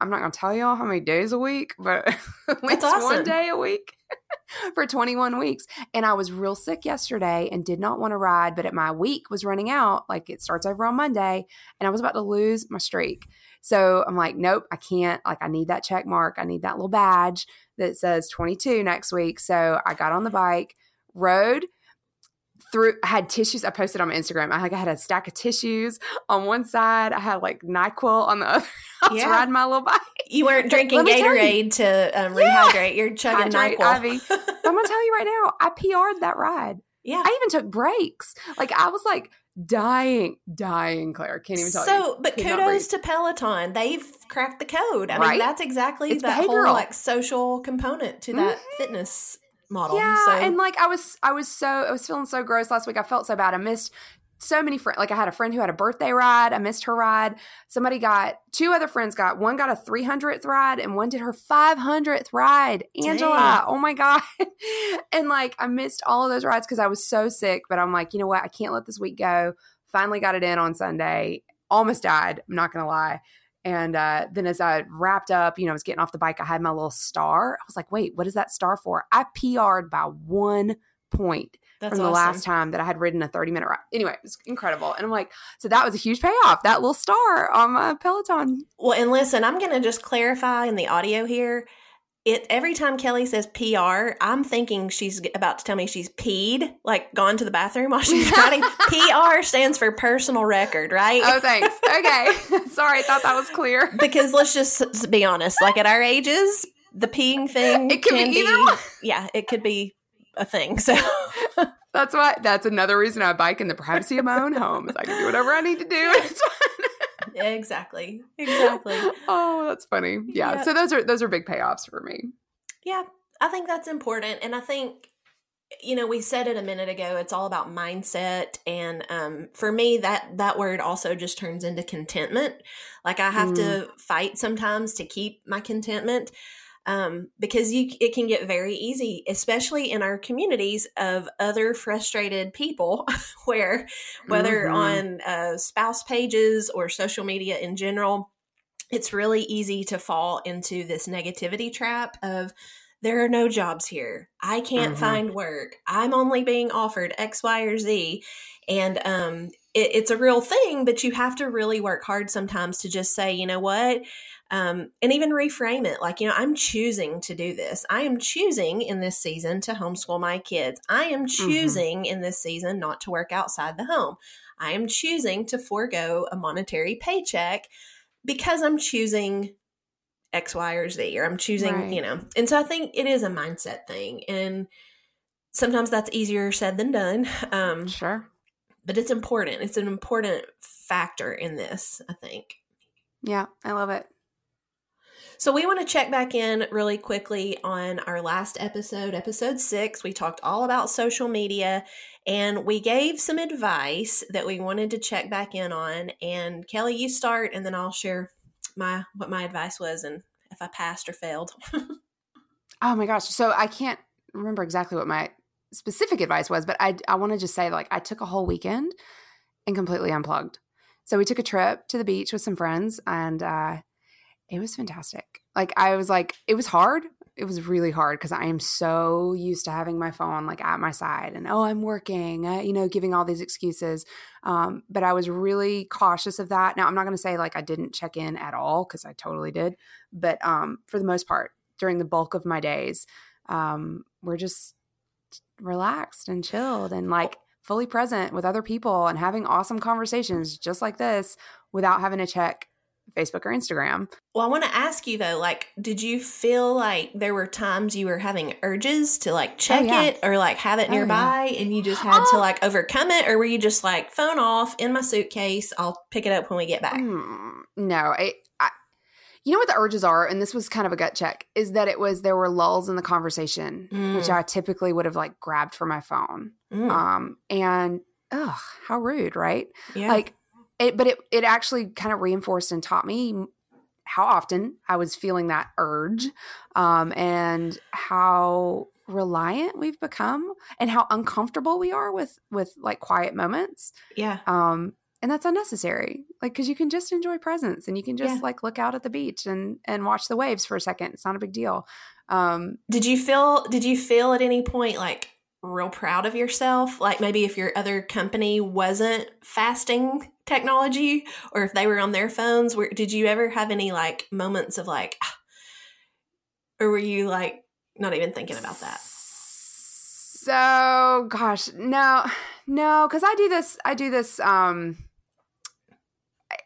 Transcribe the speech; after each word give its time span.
I'm 0.00 0.10
not 0.10 0.20
gonna 0.20 0.30
tell 0.30 0.54
y'all 0.54 0.76
how 0.76 0.84
many 0.84 1.00
days 1.00 1.32
a 1.32 1.38
week, 1.38 1.74
but 1.78 2.08
at 2.48 2.62
least 2.62 2.84
awesome. 2.84 3.02
one 3.02 3.24
day 3.24 3.48
a 3.48 3.56
week 3.56 3.92
for 4.74 4.86
21 4.86 5.38
weeks. 5.38 5.66
And 5.94 6.06
I 6.06 6.14
was 6.14 6.32
real 6.32 6.54
sick 6.54 6.84
yesterday 6.84 7.48
and 7.52 7.64
did 7.64 7.78
not 7.80 8.00
want 8.00 8.12
to 8.12 8.16
ride, 8.16 8.56
but 8.56 8.66
at 8.66 8.74
my 8.74 8.90
week 8.92 9.30
was 9.30 9.44
running 9.44 9.70
out. 9.70 10.04
Like 10.08 10.30
it 10.30 10.42
starts 10.42 10.66
over 10.66 10.84
on 10.84 10.96
Monday, 10.96 11.46
and 11.78 11.86
I 11.86 11.90
was 11.90 12.00
about 12.00 12.14
to 12.14 12.22
lose 12.22 12.70
my 12.70 12.78
streak. 12.78 13.26
So 13.62 14.04
I'm 14.06 14.16
like, 14.16 14.36
nope, 14.36 14.64
I 14.72 14.76
can't. 14.76 15.20
Like, 15.26 15.38
I 15.42 15.48
need 15.48 15.68
that 15.68 15.84
check 15.84 16.06
mark. 16.06 16.36
I 16.38 16.44
need 16.44 16.62
that 16.62 16.76
little 16.76 16.88
badge 16.88 17.46
that 17.76 17.96
says 17.96 18.28
22 18.30 18.82
next 18.82 19.12
week. 19.12 19.38
So 19.38 19.80
I 19.84 19.94
got 19.94 20.12
on 20.12 20.24
the 20.24 20.30
bike, 20.30 20.74
rode 21.14 21.66
through 22.72 22.94
I 23.02 23.06
had 23.08 23.28
tissues 23.28 23.64
I 23.64 23.70
posted 23.70 24.00
on 24.00 24.08
my 24.08 24.14
Instagram. 24.14 24.52
I 24.52 24.60
like 24.62 24.72
I 24.72 24.76
had 24.76 24.88
a 24.88 24.96
stack 24.96 25.26
of 25.28 25.34
tissues 25.34 25.98
on 26.28 26.44
one 26.46 26.64
side. 26.64 27.12
I 27.12 27.20
had 27.20 27.36
like 27.42 27.62
NyQuil 27.62 28.28
on 28.28 28.40
the 28.40 28.48
other. 28.54 28.66
I 29.02 29.12
was 29.12 29.20
Yeah. 29.20 29.30
riding 29.30 29.52
my 29.52 29.64
little 29.64 29.82
bike. 29.82 30.00
You 30.28 30.44
weren't 30.46 30.70
drinking 30.70 31.04
tell 31.04 31.18
you- 31.18 31.24
Gatorade 31.24 31.72
to 31.74 32.10
um, 32.26 32.38
Yeah. 32.38 32.70
rehydrate. 32.70 32.96
You're 32.96 33.14
chugging 33.14 33.52
Hydrate, 33.52 33.78
NyQuil. 33.78 33.84
Ivy. 33.84 34.20
I'm 34.30 34.74
gonna 34.76 34.88
tell 34.88 35.04
you 35.06 35.12
right 35.14 35.24
now, 35.44 35.52
I 35.60 35.70
PR'd 35.70 36.20
that 36.22 36.36
ride. 36.36 36.78
yeah. 37.02 37.22
I 37.24 37.38
even 37.40 37.48
took 37.60 37.70
breaks. 37.70 38.34
Like 38.58 38.72
I 38.72 38.88
was 38.90 39.02
like 39.04 39.30
dying, 39.66 40.36
dying, 40.54 41.12
Claire. 41.12 41.38
Can't 41.40 41.58
even 41.60 41.72
tell 41.72 41.82
you. 41.84 41.88
So, 42.04 42.18
but 42.20 42.36
kudos 42.36 42.86
to 42.88 42.98
Peloton. 42.98 43.72
They've 43.72 44.06
cracked 44.28 44.58
the 44.60 44.64
code. 44.64 45.10
I 45.10 45.18
mean, 45.18 45.38
that's 45.38 45.60
exactly 45.60 46.12
It's 46.12 46.22
that 46.22 46.44
whole 46.46 46.62
like 46.72 46.94
social 46.94 47.60
component 47.60 48.22
to 48.22 48.32
that 48.34 48.58
fitness 48.78 49.38
model. 49.70 49.96
Yeah, 49.96 50.24
so, 50.24 50.32
and 50.32 50.56
like 50.56 50.76
I 50.78 50.86
was, 50.86 51.16
I 51.22 51.32
was 51.32 51.48
so, 51.48 51.66
I 51.66 51.92
was 51.92 52.06
feeling 52.06 52.26
so 52.26 52.42
gross 52.42 52.70
last 52.70 52.86
week. 52.86 52.96
I 52.96 53.02
felt 53.02 53.26
so 53.26 53.36
bad. 53.36 53.54
I 53.54 53.58
missed 53.58 53.92
so 54.42 54.62
many 54.62 54.78
friends. 54.78 54.98
Like 54.98 55.10
I 55.10 55.16
had 55.16 55.28
a 55.28 55.32
friend 55.32 55.52
who 55.52 55.60
had 55.60 55.70
a 55.70 55.74
birthday 55.74 56.12
ride. 56.12 56.52
I 56.52 56.58
missed 56.58 56.84
her 56.84 56.94
ride. 56.94 57.36
Somebody 57.68 57.98
got 57.98 58.40
two 58.52 58.72
other 58.72 58.88
friends 58.88 59.14
got 59.14 59.38
one 59.38 59.56
got 59.56 59.70
a 59.70 59.74
300th 59.74 60.44
ride 60.44 60.78
and 60.78 60.96
one 60.96 61.08
did 61.08 61.20
her 61.20 61.32
500th 61.32 62.28
ride. 62.32 62.84
Angela, 62.96 63.36
Dang. 63.36 63.64
oh 63.66 63.78
my 63.78 63.92
god! 63.92 64.22
and 65.12 65.28
like 65.28 65.54
I 65.58 65.66
missed 65.66 66.02
all 66.06 66.24
of 66.24 66.30
those 66.30 66.44
rides 66.44 66.66
because 66.66 66.78
I 66.78 66.86
was 66.86 67.04
so 67.04 67.28
sick. 67.28 67.62
But 67.68 67.78
I'm 67.78 67.92
like, 67.92 68.12
you 68.12 68.18
know 68.18 68.26
what? 68.26 68.42
I 68.42 68.48
can't 68.48 68.72
let 68.72 68.86
this 68.86 68.98
week 68.98 69.18
go. 69.18 69.52
Finally 69.92 70.20
got 70.20 70.34
it 70.34 70.42
in 70.42 70.58
on 70.58 70.74
Sunday. 70.74 71.42
Almost 71.70 72.02
died. 72.02 72.42
I'm 72.48 72.56
not 72.56 72.72
gonna 72.72 72.86
lie. 72.86 73.20
And 73.64 73.94
uh, 73.94 74.26
then 74.32 74.46
as 74.46 74.60
I 74.60 74.84
wrapped 74.88 75.30
up, 75.30 75.58
you 75.58 75.66
know, 75.66 75.72
I 75.72 75.74
was 75.74 75.82
getting 75.82 76.00
off 76.00 76.12
the 76.12 76.18
bike, 76.18 76.40
I 76.40 76.44
had 76.44 76.62
my 76.62 76.70
little 76.70 76.90
star. 76.90 77.58
I 77.60 77.64
was 77.66 77.76
like, 77.76 77.92
wait, 77.92 78.12
what 78.14 78.26
is 78.26 78.34
that 78.34 78.50
star 78.50 78.76
for? 78.76 79.04
I 79.12 79.24
PR'd 79.34 79.90
by 79.90 80.04
one 80.04 80.76
point 81.10 81.56
that's 81.80 81.92
from 81.92 82.04
the 82.04 82.10
awesome. 82.10 82.12
last 82.14 82.44
time 82.44 82.70
that 82.70 82.80
I 82.80 82.84
had 82.84 83.00
ridden 83.00 83.22
a 83.22 83.28
30 83.28 83.52
minute 83.52 83.68
ride. 83.68 83.78
Anyway, 83.92 84.12
it 84.12 84.20
was 84.22 84.38
incredible. 84.46 84.94
And 84.94 85.04
I'm 85.04 85.10
like, 85.10 85.32
so 85.58 85.68
that 85.68 85.84
was 85.84 85.94
a 85.94 85.98
huge 85.98 86.20
payoff. 86.20 86.62
That 86.62 86.80
little 86.80 86.94
star 86.94 87.50
on 87.50 87.72
my 87.72 87.94
Peloton. 87.94 88.62
Well, 88.78 88.98
and 88.98 89.10
listen, 89.10 89.44
I'm 89.44 89.58
going 89.58 89.72
to 89.72 89.80
just 89.80 90.02
clarify 90.02 90.66
in 90.66 90.76
the 90.76 90.88
audio 90.88 91.24
here. 91.24 91.66
It 92.26 92.46
every 92.50 92.74
time 92.74 92.98
Kelly 92.98 93.24
says 93.24 93.46
PR, 93.46 94.10
I'm 94.20 94.44
thinking 94.44 94.90
she's 94.90 95.22
about 95.34 95.58
to 95.60 95.64
tell 95.64 95.74
me 95.74 95.86
she's 95.86 96.10
peed, 96.10 96.74
like 96.84 97.14
gone 97.14 97.38
to 97.38 97.44
the 97.46 97.50
bathroom 97.50 97.92
while 97.92 98.02
she's 98.02 98.30
riding. 98.36 98.62
PR 98.78 99.42
stands 99.42 99.78
for 99.78 99.90
personal 99.92 100.44
record, 100.44 100.92
right? 100.92 101.22
Oh, 101.24 101.40
thanks. 101.40 101.74
Okay. 101.90 102.32
Sorry, 102.70 102.98
I 103.00 103.02
thought 103.02 103.22
that 103.22 103.34
was 103.34 103.48
clear. 103.50 103.90
because 103.98 104.32
let's 104.32 104.52
just 104.54 105.10
be 105.10 105.24
honest, 105.24 105.58
like 105.62 105.76
at 105.76 105.86
our 105.86 106.02
ages, 106.02 106.66
the 106.94 107.08
peeing 107.08 107.48
thing 107.48 107.90
It 107.90 108.02
can 108.02 108.30
be 108.32 108.44
one. 108.44 108.76
Yeah, 109.02 109.26
it 109.34 109.48
could 109.48 109.62
be 109.62 109.94
a 110.36 110.44
thing. 110.44 110.78
So 110.78 110.96
That's 111.92 112.14
why, 112.14 112.36
that's 112.40 112.66
another 112.66 112.96
reason 112.96 113.20
I 113.22 113.32
bike 113.32 113.60
in 113.60 113.66
the 113.68 113.74
privacy 113.74 114.18
of 114.18 114.24
my 114.24 114.40
own 114.40 114.52
home 114.52 114.88
is 114.88 114.94
I 114.96 115.02
can 115.04 115.18
do 115.18 115.24
whatever 115.26 115.50
I 115.50 115.60
need 115.60 115.80
to 115.80 115.84
do. 115.84 116.14
Exactly, 117.60 118.22
exactly. 118.38 118.96
oh, 119.28 119.66
that's 119.68 119.84
funny. 119.84 120.18
Yeah. 120.28 120.54
Yeah. 120.54 120.62
So 120.62 120.74
those 120.74 120.92
are, 120.92 121.02
those 121.02 121.22
are 121.22 121.28
big 121.28 121.46
payoffs 121.46 121.88
for 121.88 122.00
me. 122.00 122.30
Yeah, 122.84 123.02
I 123.40 123.48
think 123.48 123.66
that's 123.66 123.88
important, 123.88 124.38
and 124.42 124.54
I 124.54 124.60
think 124.60 125.08
you 125.82 125.94
know 125.94 126.06
we 126.06 126.20
said 126.20 126.46
it 126.46 126.56
a 126.56 126.62
minute 126.62 126.88
ago. 126.88 127.16
It's 127.16 127.32
all 127.32 127.46
about 127.46 127.72
mindset, 127.72 128.58
and 128.66 129.04
um, 129.10 129.48
for 129.54 129.70
me, 129.70 129.98
that 129.98 130.38
that 130.38 130.58
word 130.58 130.80
also 130.80 131.14
just 131.14 131.38
turns 131.38 131.64
into 131.64 131.82
contentment. 131.82 132.54
Like 133.04 133.20
I 133.20 133.30
have 133.30 133.54
to 133.54 133.88
fight 133.98 134.38
sometimes 134.38 134.94
to 134.94 135.04
keep 135.04 135.42
my 135.46 135.60
contentment. 135.60 136.30
Um, 136.86 137.28
because 137.38 137.72
you 137.72 137.90
it 138.00 138.14
can 138.14 138.26
get 138.26 138.46
very 138.48 138.74
easy, 138.74 139.22
especially 139.28 139.90
in 139.90 140.02
our 140.02 140.18
communities 140.18 140.88
of 140.96 141.28
other 141.38 141.74
frustrated 141.74 142.54
people, 142.54 143.06
where 143.44 143.86
whether 144.28 144.68
Mhm. 144.68 144.70
on 144.70 145.20
uh, 145.20 145.58
spouse 145.58 146.02
pages 146.02 146.70
or 146.70 146.88
social 146.88 147.24
media 147.24 147.58
in 147.58 147.76
general, 147.76 148.30
it's 148.90 149.12
really 149.12 149.42
easy 149.42 149.84
to 149.84 149.98
fall 149.98 150.38
into 150.44 150.84
this 150.84 151.06
negativity 151.06 151.72
trap 151.72 152.16
of 152.22 152.52
there 153.02 153.24
are 153.24 153.28
no 153.28 153.48
jobs 153.48 153.86
here. 153.86 154.28
I 154.42 154.60
can't 154.60 154.92
Mhm. 154.92 154.98
find 154.98 155.30
work. 155.32 155.76
I'm 155.86 156.12
only 156.12 156.42
being 156.44 156.70
offered 156.70 157.14
X, 157.16 157.42
Y, 157.42 157.62
or 157.62 157.78
Z. 157.78 158.22
And 158.68 158.98
um, 159.06 159.46
it, 159.74 159.90
it's 159.94 160.10
a 160.10 160.18
real 160.18 160.40
thing, 160.42 160.84
but 160.84 161.02
you 161.02 161.12
have 161.12 161.34
to 161.36 161.48
really 161.48 161.80
work 161.80 162.04
hard 162.04 162.30
sometimes 162.30 162.78
to 162.78 162.90
just 162.90 163.14
say, 163.14 163.32
you 163.32 163.46
know 163.46 163.60
what? 163.60 164.02
Um, 164.52 164.90
and 165.00 165.12
even 165.12 165.30
reframe 165.30 165.86
it 165.86 166.00
like, 166.02 166.20
you 166.20 166.26
know, 166.26 166.34
I'm 166.36 166.56
choosing 166.56 167.20
to 167.20 167.34
do 167.36 167.54
this. 167.54 167.86
I 167.88 168.02
am 168.02 168.18
choosing 168.18 168.82
in 168.82 168.98
this 169.00 169.16
season 169.16 169.60
to 169.62 169.74
homeschool 169.74 170.18
my 170.18 170.38
kids. 170.38 170.80
I 170.88 171.04
am 171.04 171.26
choosing 171.28 172.04
in 172.04 172.20
this 172.20 172.38
season 172.42 172.80
not 172.80 173.00
to 173.02 173.10
work 173.12 173.30
outside 173.30 173.76
the 173.78 173.84
home. 173.84 174.16
I 174.58 174.72
am 174.72 174.88
choosing 174.88 175.46
to 175.46 175.58
forego 175.58 176.26
a 176.32 176.36
monetary 176.36 176.96
paycheck 176.96 177.68
because 178.24 178.60
I'm 178.62 178.76
choosing 178.76 179.54
X, 180.32 180.54
Y, 180.54 180.74
or 180.74 180.88
Z, 180.88 181.18
or 181.18 181.24
I'm 181.24 181.36
choosing, 181.36 181.72
Right. 181.74 181.92
you 181.92 182.02
know. 182.02 182.20
And 182.36 182.48
so 182.48 182.58
I 182.58 182.64
think 182.64 182.90
it 182.94 183.06
is 183.06 183.22
a 183.22 183.28
mindset 183.30 183.86
thing. 183.86 184.24
And 184.28 184.66
sometimes 185.52 185.90
that's 185.90 186.10
easier 186.12 186.50
said 186.52 186.76
than 186.76 186.90
done. 186.90 187.28
Um, 187.52 187.86
Sure. 187.86 188.28
but 188.84 188.98
it's 188.98 189.10
important. 189.12 189.62
It's 189.62 189.76
an 189.76 189.86
important 189.86 190.44
factor 190.58 191.32
in 191.32 191.54
this, 191.56 192.02
I 192.08 192.14
think. 192.14 192.56
Yeah. 193.22 193.46
I 193.64 193.72
love 193.72 193.90
it. 193.90 194.06
So 195.40 195.52
we 195.52 195.64
want 195.64 195.80
to 195.80 195.86
check 195.86 196.10
back 196.10 196.34
in 196.34 196.66
really 196.70 196.98
quickly 196.98 197.56
on 197.64 197.98
our 198.00 198.20
last 198.20 198.58
episode, 198.60 199.14
episode 199.14 199.58
six. 199.58 200.04
We 200.04 200.12
talked 200.12 200.42
all 200.42 200.64
about 200.64 200.90
social 200.90 201.28
media 201.28 201.82
and 202.26 202.66
we 202.66 202.78
gave 202.78 203.18
some 203.18 203.38
advice 203.38 204.22
that 204.28 204.46
we 204.46 204.60
wanted 204.60 204.90
to 204.90 204.98
check 204.98 205.30
back 205.30 205.54
in 205.54 205.72
on. 205.72 206.10
And 206.20 206.68
Kelly, 206.68 206.94
you 206.94 207.08
start 207.08 207.52
and 207.54 207.64
then 207.64 207.74
I'll 207.74 207.90
share 207.90 208.32
my 208.76 209.04
what 209.16 209.30
my 209.30 209.44
advice 209.44 209.80
was 209.80 210.04
and 210.04 210.22
if 210.50 210.60
I 210.60 210.66
passed 210.66 211.08
or 211.08 211.14
failed. 211.14 211.52
Oh 212.82 212.94
my 212.94 213.04
gosh. 213.04 213.24
So 213.24 213.52
I 213.54 213.66
can't 213.66 213.98
remember 214.32 214.62
exactly 214.62 214.96
what 214.96 215.06
my 215.06 215.28
specific 215.70 216.22
advice 216.22 216.48
was, 216.48 216.64
but 216.64 216.78
I, 216.80 216.96
I 217.06 217.16
want 217.16 217.32
to 217.32 217.38
just 217.38 217.54
say 217.54 217.68
like 217.68 217.86
I 217.90 217.98
took 217.98 218.22
a 218.22 218.26
whole 218.26 218.46
weekend 218.46 218.94
and 219.66 219.76
completely 219.76 220.12
unplugged. 220.12 220.58
So 221.04 221.18
we 221.18 221.26
took 221.26 221.38
a 221.38 221.42
trip 221.42 221.88
to 221.88 221.98
the 221.98 222.06
beach 222.06 222.32
with 222.32 222.40
some 222.40 222.56
friends 222.56 222.98
and 223.06 223.42
uh, 223.42 223.76
it 224.50 224.58
was 224.58 224.74
fantastic. 224.74 225.42
Like 225.54 225.72
I 225.76 225.96
was 225.96 226.10
like, 226.10 226.34
it 226.46 226.54
was 226.54 226.66
hard. 226.66 227.04
It 227.36 227.44
was 227.44 227.66
really 227.66 227.92
hard 227.92 228.18
because 228.18 228.32
I 228.32 228.44
am 228.44 228.58
so 228.58 229.32
used 229.32 229.64
to 229.64 229.70
having 229.70 229.98
my 229.98 230.10
phone 230.10 230.46
like 230.46 230.62
at 230.62 230.80
my 230.80 230.90
side 230.90 231.32
and 231.34 231.46
oh, 231.46 231.62
I'm 231.62 231.82
working, 231.82 232.46
uh, 232.46 232.60
you 232.60 232.72
know, 232.72 232.88
giving 232.88 233.14
all 233.14 233.24
these 233.24 233.40
excuses. 233.40 234.04
Um, 234.42 234.82
but 234.90 235.04
I 235.04 235.12
was 235.12 235.30
really 235.30 235.84
cautious 235.84 236.38
of 236.38 236.50
that. 236.50 236.76
Now 236.76 236.86
I'm 236.86 236.94
not 236.94 237.04
going 237.04 237.14
to 237.14 237.22
say 237.22 237.38
like 237.38 237.56
I 237.56 237.60
didn't 237.62 237.94
check 237.94 238.16
in 238.16 238.36
at 238.36 238.52
all 238.52 238.84
because 238.84 239.04
I 239.04 239.12
totally 239.12 239.52
did, 239.52 239.76
but 240.12 240.44
um, 240.44 240.78
for 240.86 240.98
the 240.98 241.04
most 241.04 241.26
part, 241.26 241.52
during 241.78 241.98
the 241.98 242.04
bulk 242.04 242.34
of 242.34 242.44
my 242.44 242.60
days, 242.60 243.06
um, 243.48 244.04
we're 244.22 244.36
just 244.36 244.74
relaxed 245.60 246.28
and 246.28 246.44
chilled 246.44 246.92
and 246.92 247.08
like 247.08 247.36
fully 247.62 247.86
present 247.86 248.32
with 248.32 248.44
other 248.44 248.62
people 248.62 249.06
and 249.06 249.18
having 249.18 249.46
awesome 249.46 249.78
conversations 249.78 250.58
just 250.58 250.82
like 250.82 250.96
this 250.96 251.36
without 251.72 252.00
having 252.00 252.18
to 252.18 252.26
check 252.26 252.66
Facebook 253.16 253.44
or 253.46 253.52
Instagram. 253.52 254.08
Well, 254.34 254.44
I 254.44 254.48
want 254.48 254.64
to 254.64 254.74
ask 254.74 255.06
you 255.06 255.18
though, 255.18 255.38
like, 255.38 255.68
did 255.80 256.00
you 256.02 256.20
feel 256.20 256.74
like 256.74 257.10
there 257.14 257.34
were 257.34 257.46
times 257.46 257.94
you 257.96 258.06
were 258.06 258.18
having 258.18 258.54
urges 258.62 259.18
to 259.20 259.32
like 259.32 259.58
check 259.58 259.86
yeah. 259.86 260.02
it 260.02 260.18
or 260.22 260.38
like 260.38 260.56
have 260.58 260.78
it 260.78 260.88
Oh, 260.88 260.92
yeah. 260.92 260.98
nearby 260.98 261.54
and 261.58 261.74
you 261.74 261.82
just 261.82 262.00
had 262.02 262.18
to 262.30 262.36
Oh. 262.36 262.38
like 262.38 262.62
overcome 262.64 263.10
it? 263.10 263.28
Or 263.28 263.38
were 263.38 263.44
you 263.44 263.58
just 263.58 263.82
like, 263.84 264.10
phone 264.12 264.38
off 264.38 264.74
in 264.78 264.92
my 264.92 265.00
suitcase? 265.00 265.72
I'll 265.78 266.00
pick 266.10 266.26
it 266.26 266.32
up 266.32 266.50
when 266.50 266.56
we 266.58 266.66
get 266.66 266.82
back. 266.82 266.94
Mm, 267.00 267.60
no, 267.76 267.96
I, 267.96 268.34
I, 268.60 268.70
you 269.44 269.52
know 269.52 269.58
what 269.58 269.68
the 269.68 269.74
urges 269.78 270.04
are, 270.04 270.26
and 270.26 270.40
this 270.40 270.52
was 270.54 270.68
kind 270.68 270.86
of 270.86 270.92
a 270.92 270.96
gut 270.96 271.14
check, 271.14 271.46
is 271.54 271.72
that 271.72 271.88
it 271.88 271.98
was 271.98 272.20
there 272.22 272.36
were 272.36 272.48
lulls 272.50 272.88
in 272.90 272.96
the 272.96 273.02
conversation, 273.02 273.88
which 273.90 274.26
Mm. 274.26 274.30
I 274.34 274.42
typically 274.42 274.92
would 274.92 275.06
have 275.06 275.16
like 275.16 275.40
grabbed 275.40 275.74
for 275.74 275.86
my 275.86 276.00
phone. 276.00 276.52
Mm, 276.72 276.90
Um, 276.90 277.36
and 277.48 278.00
ugh, 278.30 278.58
how 278.86 278.98
rude, 278.98 279.34
right? 279.36 279.66
yeah. 279.94 280.08
Like 280.08 280.34
it, 280.80 280.96
but 280.96 281.06
it 281.06 281.18
it 281.30 281.44
actually 281.44 281.86
kind 281.90 282.12
of 282.12 282.20
reinforced 282.20 282.72
and 282.72 282.82
taught 282.82 283.06
me 283.06 283.34
how 284.04 284.24
often 284.24 284.74
I 284.88 284.96
was 284.96 285.14
feeling 285.14 285.46
that 285.48 285.68
urge 285.78 286.26
um, 286.74 287.12
and 287.14 287.78
how 287.92 288.88
reliant 289.06 289.78
we've 289.78 290.00
become 290.00 290.52
and 290.80 290.90
how 290.90 291.06
uncomfortable 291.10 291.78
we 291.78 291.92
are 291.92 292.10
with 292.12 292.38
with 292.50 292.72
like 292.78 292.98
quiet 293.00 293.34
moments 293.34 293.92
Yeah. 294.16 294.38
um 294.46 294.92
and 295.20 295.28
that's 295.30 295.44
unnecessary 295.44 296.24
like 296.40 296.52
because 296.52 296.68
you 296.68 296.76
can 296.76 296.90
just 296.90 297.10
enjoy 297.12 297.36
presence 297.36 297.88
and 297.88 297.96
you 297.98 298.04
can 298.04 298.16
just 298.16 298.36
Yeah. 298.36 298.40
like 298.40 298.62
look 298.62 298.78
out 298.78 298.94
at 298.94 299.02
the 299.02 299.10
beach 299.10 299.46
and 299.46 299.78
and 299.84 300.04
watch 300.04 300.28
the 300.28 300.36
waves 300.36 300.64
for 300.64 300.76
a 300.76 300.80
second 300.80 301.12
it's 301.12 301.24
not 301.24 301.34
a 301.34 301.40
big 301.40 301.52
deal 301.52 301.88
um 302.28 302.78
Did 302.88 303.04
you 303.04 303.18
feel 303.18 303.64
did 303.64 303.82
you 303.84 303.96
feel 303.96 304.32
at 304.32 304.42
any 304.42 304.62
point 304.62 304.96
like 304.96 305.30
real 305.62 305.90
proud 305.90 306.24
of 306.24 306.34
yourself? 306.34 307.00
Like 307.02 307.20
maybe 307.20 307.44
if 307.44 307.58
your 307.58 307.70
other 307.76 308.00
company 308.00 308.60
wasn't 308.62 309.28
fasting 309.44 310.30
technology 310.50 311.26
or 311.52 311.64
if 311.64 311.72
they 311.72 311.86
were 311.86 311.98
on 312.00 312.12
their 312.12 312.28
phones, 312.28 312.74
where 312.76 312.90
did 312.90 313.12
you 313.12 313.26
ever 313.26 313.48
have 313.48 313.70
any 313.70 313.92
like 313.92 314.26
moments 314.30 314.76
of 314.78 314.86
like 314.86 315.16
"Ah," 315.22 315.36
or 316.80 316.90
were 316.90 316.98
you 316.98 317.28
like 317.28 317.62
not 317.98 318.14
even 318.14 318.32
thinking 318.32 318.56
about 318.58 318.80
that? 318.80 319.00
So, 320.42 321.26
gosh, 321.28 321.70
no, 321.74 322.24
no, 322.66 323.06
because 323.08 323.22
I 323.24 323.34
do 323.36 323.48
this, 323.48 323.76
I 323.84 323.94
do 323.94 324.10
this, 324.10 324.40
um, 324.40 324.96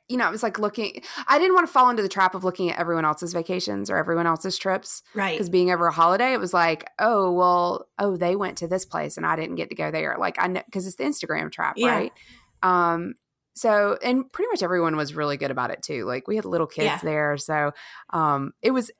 you 0.08 0.16
know, 0.16 0.28
it 0.28 0.30
was 0.30 0.42
like 0.44 0.58
looking, 0.60 1.02
I 1.26 1.38
didn't 1.38 1.54
want 1.54 1.66
to 1.66 1.72
fall 1.72 1.90
into 1.90 2.02
the 2.02 2.08
trap 2.08 2.34
of 2.36 2.44
looking 2.44 2.70
at 2.70 2.78
everyone 2.78 3.04
else's 3.04 3.32
vacations 3.32 3.90
or 3.90 3.96
everyone 3.96 4.26
else's 4.26 4.56
trips. 4.58 5.02
Right. 5.14 5.32
Because 5.32 5.48
being 5.50 5.70
over 5.72 5.86
a 5.88 5.92
holiday, 5.92 6.32
it 6.32 6.40
was 6.40 6.54
like, 6.54 6.86
oh, 7.00 7.32
well, 7.32 7.88
oh, 7.98 8.16
they 8.16 8.36
went 8.36 8.58
to 8.58 8.68
this 8.68 8.84
place 8.84 9.16
and 9.16 9.26
I 9.26 9.34
didn't 9.34 9.56
get 9.56 9.70
to 9.70 9.74
go 9.74 9.90
there. 9.90 10.16
Like, 10.20 10.36
I 10.38 10.46
know, 10.46 10.62
because 10.66 10.86
it's 10.86 10.96
the 10.96 11.04
Instagram 11.04 11.50
trap, 11.50 11.74
Yeah. 11.76 11.88
right? 11.88 12.12
Um, 12.62 13.14
so, 13.54 13.96
and 14.02 14.30
pretty 14.32 14.48
much 14.50 14.62
everyone 14.62 14.96
was 14.96 15.14
really 15.14 15.36
good 15.36 15.50
about 15.50 15.70
it 15.70 15.82
too. 15.82 16.04
Like, 16.04 16.26
we 16.28 16.36
had 16.36 16.44
little 16.44 16.66
kids 16.66 16.84
Yeah. 16.86 16.98
there. 17.02 17.36
So, 17.36 17.72
um, 18.10 18.52
it 18.62 18.72
was, 18.72 18.90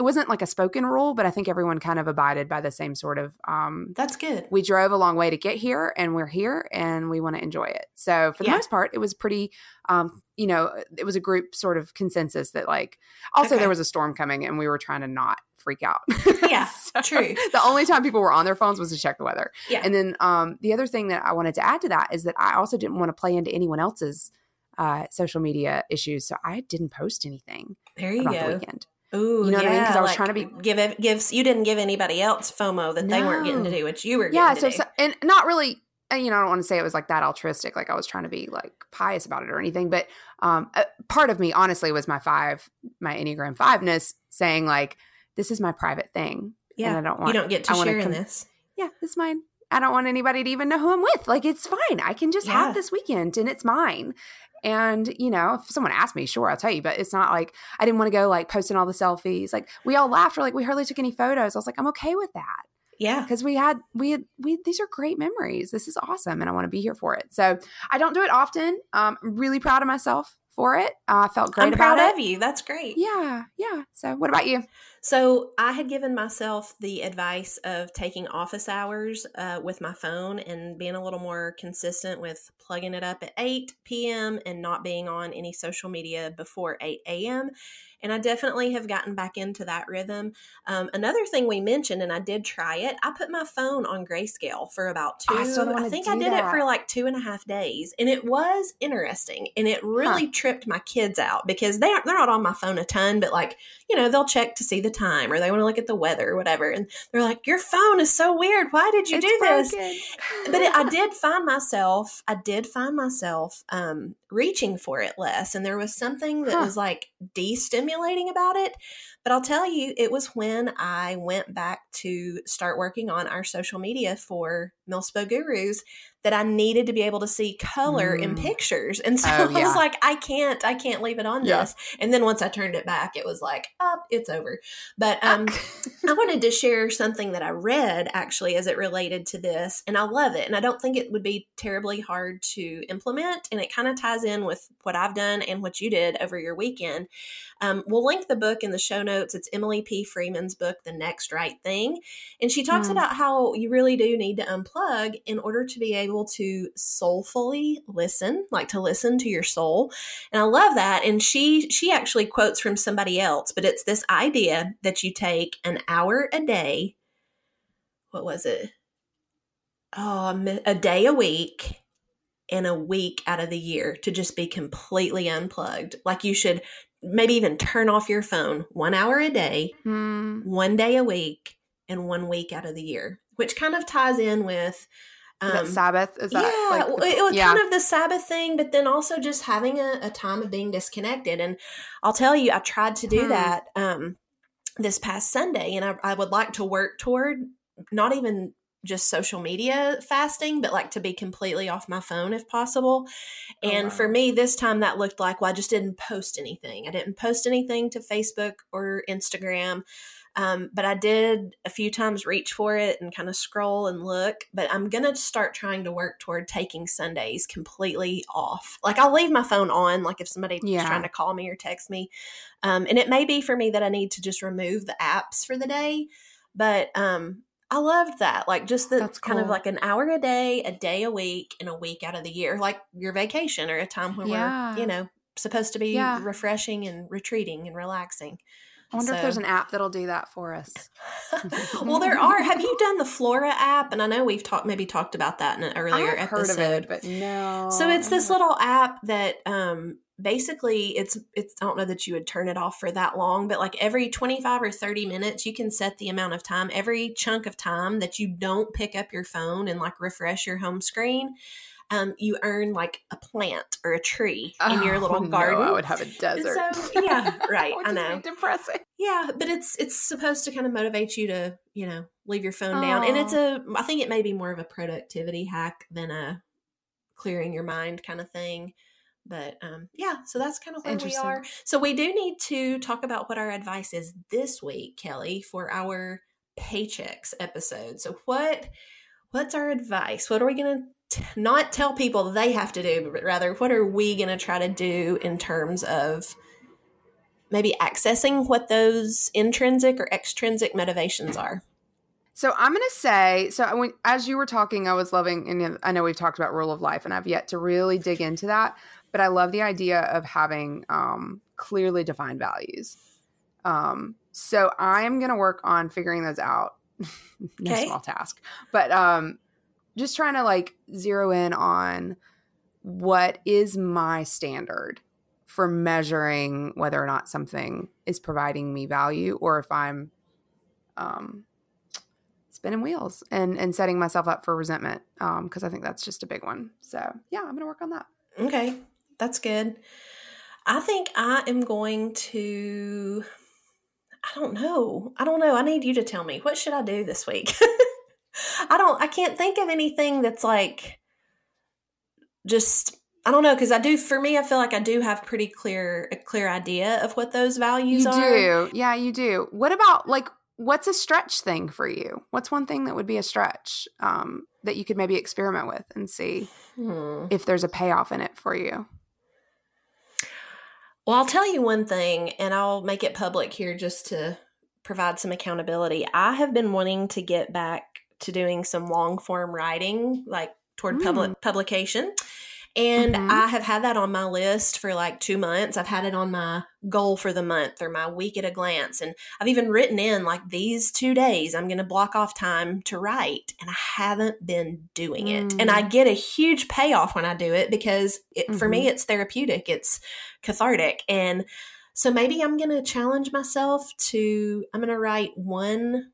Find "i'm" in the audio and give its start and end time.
50.92-51.02, 61.78-61.86, 69.22-69.36, 71.68-71.72, 214.72-214.88, 302.56-302.72, 329.70-330.10, 337.40-337.54, 391.54-391.66, 402.40-402.56, 404.72-404.80